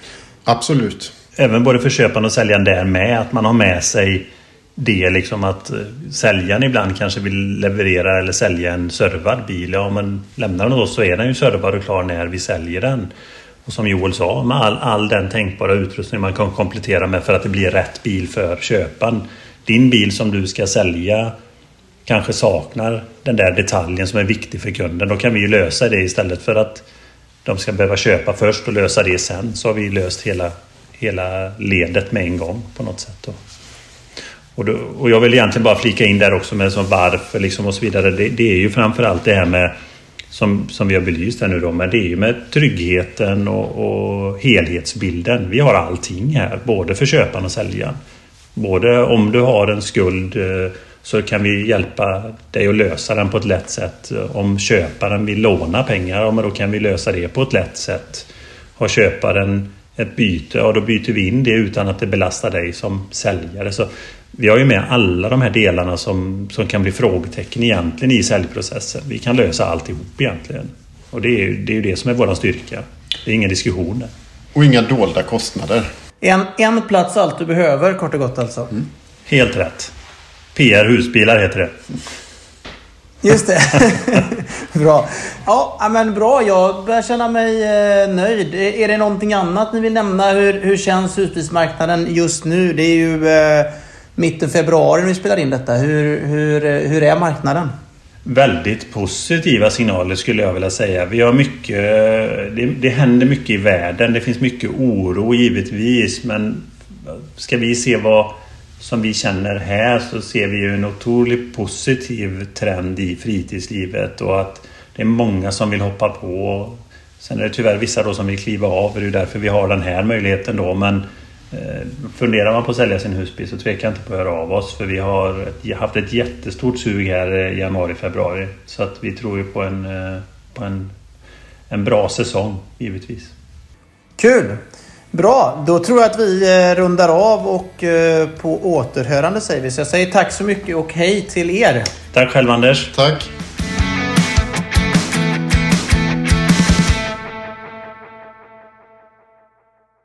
Absolut. 0.44 1.14
Även 1.36 1.64
både 1.64 1.80
för 1.80 1.90
köparen 1.90 2.26
och 2.26 2.32
säljaren 2.32 2.64
där 2.64 2.84
med. 2.84 3.20
Att 3.20 3.32
man 3.32 3.46
har 3.46 3.54
med 3.54 3.84
sig 3.84 4.30
det 4.76 5.10
liksom 5.10 5.44
att 5.44 5.72
eh, 5.72 5.80
säljaren 6.12 6.64
ibland 6.64 6.98
kanske 6.98 7.20
vill 7.20 7.60
leverera 7.60 8.20
eller 8.20 8.32
sälja 8.32 8.74
en 8.74 8.90
servad 8.90 9.46
bil. 9.48 9.74
Ja, 9.74 9.90
men 9.90 10.22
lämnar 10.36 10.70
den 10.70 10.80
oss 10.80 10.96
så 10.96 11.04
är 11.04 11.18
den 11.18 11.28
ju 11.28 11.34
servad 11.34 11.76
och 11.76 11.84
klar 11.84 12.04
när 12.04 12.28
vi 12.28 12.40
säljer 12.40 12.82
den. 12.82 13.08
Och 13.66 13.74
som 13.74 13.88
Joel 13.88 14.14
sa, 14.14 14.44
med 14.44 14.58
all, 14.58 14.78
all 14.78 15.08
den 15.08 15.30
tänkbara 15.30 15.74
utrustning 15.74 16.22
man 16.22 16.34
kan 16.34 16.52
komplettera 16.52 17.08
med 17.08 17.24
för 17.24 17.34
att 17.34 17.44
det 17.44 17.50
blir 17.50 17.72
rätt 17.72 18.04
bil 18.04 18.30
för 18.30 18.56
köparen. 18.56 19.22
Din 19.66 19.90
bil 19.90 20.12
som 20.12 20.32
du 20.32 20.48
ska 20.48 20.68
sälja 20.68 21.32
kanske 22.06 22.34
saknar 22.34 23.04
den 23.24 23.36
där 23.36 23.52
detaljen 23.52 24.08
som 24.08 24.20
är 24.20 24.24
viktig 24.24 24.62
för 24.62 24.72
kunden. 24.72 25.08
Då 25.08 25.18
kan 25.18 25.34
vi 25.34 25.40
ju 25.40 25.48
lösa 25.48 25.90
det 25.90 26.02
istället 26.02 26.42
för 26.42 26.56
att 26.56 26.84
de 27.44 27.58
ska 27.58 27.72
behöva 27.72 27.98
köpa 27.98 28.34
först 28.34 28.68
och 28.68 28.74
lösa 28.74 29.04
det 29.04 29.20
sen. 29.20 29.56
Så 29.56 29.68
har 29.68 29.74
vi 29.74 29.90
löst 29.90 30.22
hela, 30.22 30.52
hela 30.92 31.52
ledet 31.60 32.12
med 32.12 32.24
en 32.24 32.38
gång 32.38 32.62
på 32.78 32.84
något 32.84 33.00
sätt. 33.00 33.18
Då. 33.26 33.34
Och, 34.56 34.66
då, 34.66 34.74
och 34.74 35.10
jag 35.10 35.20
vill 35.20 35.34
egentligen 35.34 35.64
bara 35.64 35.76
flika 35.76 36.06
in 36.06 36.20
där 36.20 36.34
också 36.34 36.56
med 36.56 36.72
som 36.72 36.86
varför 36.90 37.40
liksom 37.40 37.66
och 37.66 37.74
så 37.74 37.82
vidare. 37.82 38.12
Det, 38.12 38.30
det 38.30 38.52
är 38.52 38.58
ju 38.58 38.70
framförallt 38.70 39.26
det 39.26 39.34
här 39.34 39.46
med 39.46 39.72
som, 40.30 40.70
som 40.70 40.88
vi 40.88 40.96
har 40.96 41.02
belyst 41.02 41.42
här 41.42 41.48
nu 41.48 41.60
då, 41.60 41.72
men 41.72 41.90
det 41.90 41.98
är 41.98 42.08
ju 42.08 42.16
med 42.16 42.36
tryggheten 42.52 43.48
och, 43.48 43.86
och 43.86 44.40
helhetsbilden. 44.42 45.50
Vi 45.50 45.60
har 45.60 45.74
allting 45.74 46.36
här, 46.36 46.60
både 46.64 46.96
för 46.96 47.06
köparen 47.06 47.46
och 47.46 47.52
säljaren. 47.52 47.96
Både 48.54 49.04
om 49.04 49.32
du 49.32 49.40
har 49.40 49.68
en 49.68 49.82
skuld 49.82 50.36
eh, 50.36 50.72
så 51.02 51.22
kan 51.22 51.44
vi 51.44 51.68
hjälpa 51.68 52.24
dig 52.52 52.68
att 52.68 52.76
lösa 52.76 53.16
den 53.16 53.30
på 53.30 53.38
ett 53.38 53.46
lätt 53.46 53.70
sätt. 53.70 54.12
Om 54.34 54.60
köparen 54.60 55.26
vill 55.26 55.42
låna 55.42 55.84
pengar, 55.84 56.42
då 56.42 56.52
kan 56.52 56.72
vi 56.72 56.80
lösa 56.80 57.12
det 57.12 57.28
på 57.28 57.42
ett 57.42 57.54
lätt 57.54 57.78
sätt. 57.78 58.26
Har 58.76 58.88
köparen 58.88 59.74
ett 59.96 60.16
byte, 60.16 60.58
ja 60.58 60.72
då 60.72 60.82
byter 60.82 61.12
vi 61.12 61.28
in 61.28 61.44
det 61.44 61.52
utan 61.52 61.88
att 61.88 62.00
det 62.00 62.08
belastar 62.08 62.52
dig 62.52 62.74
som 62.74 63.08
säljare. 63.12 63.72
Så 63.72 63.88
vi 64.32 64.48
har 64.48 64.58
ju 64.58 64.65
med 64.65 64.86
alla 64.89 65.30
de 65.30 65.41
här 65.41 65.50
delarna 65.50 65.98
som, 65.98 66.50
som 66.52 66.67
kan 66.67 66.82
bli 66.82 66.91
frågetecken 66.91 67.63
egentligen 67.63 68.12
i 68.12 68.24
säljprocessen. 68.24 69.02
Vi 69.08 69.20
kan 69.20 69.36
lösa 69.36 69.65
alltihop 69.65 70.22
egentligen. 70.22 70.70
Och 71.10 71.22
det 71.22 71.44
är, 71.44 71.52
det 71.52 71.72
är 71.72 71.76
ju 71.76 71.82
det 71.82 71.96
som 71.96 72.12
är 72.12 72.15
vår 72.15 72.36
styrka. 72.36 72.84
Det 73.26 73.32
är 73.32 73.36
ingen 73.36 73.50
diskussion 73.50 74.00
där. 74.00 74.10
Och 74.54 74.65
inga 74.65 74.82
dolda 74.82 75.24
kostnader. 75.24 75.84
En, 76.20 76.41
en 76.58 76.82
plats 76.82 77.17
allt 77.17 77.39
du 77.39 77.46
behöver 77.46 77.94
kort 77.94 78.13
och 78.13 78.20
gott 78.20 78.39
alltså. 78.39 78.67
Mm. 78.72 78.86
Helt 79.26 79.56
rätt. 79.56 79.91
PR 80.56 80.86
Husbilar 80.86 81.39
heter 81.39 81.60
det. 81.60 81.70
Just 83.22 83.48
det. 83.48 83.62
bra. 84.80 85.10
Ja, 85.46 85.88
men 85.91 86.13
bra. 86.13 86.44
Jag 86.44 86.86
börjar 86.86 87.02
känna 87.02 87.28
mig 87.28 87.63
eh, 87.63 88.10
nöjd. 88.10 88.56
Är 88.56 88.88
det 88.88 88.98
någonting 88.98 89.34
annat 89.34 89.74
ni 89.74 89.80
vill 89.80 89.94
nämna? 89.94 90.32
Hur, 90.32 90.62
hur 90.62 90.78
känns 90.78 91.17
husbilsmarknaden 91.17 92.08
just 92.10 92.46
nu? 92.46 92.74
Det 92.74 92.84
är 92.84 92.96
ju 92.96 93.28
eh, 93.28 93.65
mitten 94.15 94.50
februari 94.50 95.02
när 95.02 95.08
vi 95.08 95.15
spelar 95.15 95.38
in 95.38 95.50
detta. 95.50 95.74
Hur, 95.74 96.28
hur, 96.28 96.88
hur 96.88 97.04
är 97.04 97.19
marknaden? 97.19 97.67
Väldigt 98.24 98.93
positiva 98.93 99.69
signaler 99.69 100.15
skulle 100.15 100.41
jag 100.41 100.54
vilja 100.54 100.69
säga. 100.69 101.06
Vi 101.06 101.21
har 101.21 101.34
mycket, 101.34 101.78
det, 102.56 102.65
det 102.65 102.89
händer 102.89 103.26
mycket 103.26 103.50
i 103.50 103.58
världen. 103.58 104.13
Det 104.13 104.21
finns 104.21 104.39
mycket 104.39 104.69
oro 104.69 105.34
givetvis. 105.34 106.24
Men 106.24 106.63
ska 107.36 107.58
vi 107.58 107.76
se 107.76 107.97
vad 107.97 108.34
som 108.80 109.02
vi 109.02 109.13
känner 109.13 109.56
här 109.56 110.00
så 110.00 110.21
ser 110.21 110.47
vi 110.47 110.58
ju 110.58 110.74
en 110.74 110.86
otroligt 110.86 111.56
positiv 111.56 112.47
trend 112.54 113.00
i 113.00 113.15
fritidslivet 113.15 114.21
och 114.21 114.41
att 114.41 114.67
det 114.95 115.02
är 115.02 115.06
många 115.06 115.52
som 115.52 115.69
vill 115.69 115.82
hoppa 115.82 116.10
på. 116.10 116.69
Sen 117.19 117.39
är 117.39 117.43
det 117.43 117.50
tyvärr 117.50 117.78
vissa 117.78 118.04
då 118.04 118.13
som 118.13 118.28
vill 118.28 118.39
kliva 118.39 118.67
av. 118.67 119.00
Det 119.00 119.06
är 119.06 119.12
därför 119.12 119.39
vi 119.39 119.47
har 119.47 119.67
den 119.67 119.82
här 119.82 120.04
möjligheten 120.04 120.56
då. 120.56 120.74
Men 120.74 121.04
funderar 122.16 122.54
man 122.54 122.64
på 122.64 122.72
att 122.72 122.78
sälja 122.78 123.00
sin 123.00 123.14
husbil 123.14 123.50
så 123.50 123.58
tveka 123.58 123.88
inte 123.88 124.00
på 124.00 124.14
att 124.14 124.20
höra 124.20 124.32
av 124.32 124.52
oss 124.52 124.78
för 124.78 124.86
vi 124.86 125.00
har 125.00 125.48
haft 125.76 125.96
ett 125.96 126.14
jättestort 126.14 126.80
sug 126.80 127.08
här 127.08 127.52
i 127.52 127.60
januari, 127.60 127.96
februari. 127.96 128.48
Så 128.66 128.84
att 128.84 128.98
vi 129.02 129.12
tror 129.12 129.38
ju 129.38 129.44
på 129.44 129.64
en, 129.64 129.86
eh, 129.86 130.22
på 130.54 130.64
en, 130.64 130.92
en 131.70 131.84
bra 131.84 132.10
säsong 132.10 132.60
givetvis. 132.78 133.30
Kul! 134.16 134.58
Bra, 135.12 135.64
då 135.68 135.80
tror 135.80 136.02
jag 136.02 136.12
att 136.12 136.20
vi 136.20 136.44
eh, 136.44 136.76
rundar 136.76 137.10
av 137.10 137.48
och 137.48 137.84
på 138.42 138.60
återhörande 138.64 139.42
säger 139.42 139.62
vi. 139.62 139.72
Så 139.72 139.80
jag 139.80 139.88
säger 139.88 140.12
tack 140.12 140.32
så 140.32 140.44
mycket 140.44 140.76
och 140.76 140.94
hej 140.94 141.22
till 141.22 141.50
er! 141.50 141.84
Tack 142.14 142.30
själv 142.30 142.50
Anders! 142.50 142.92
Tack! 142.96 143.40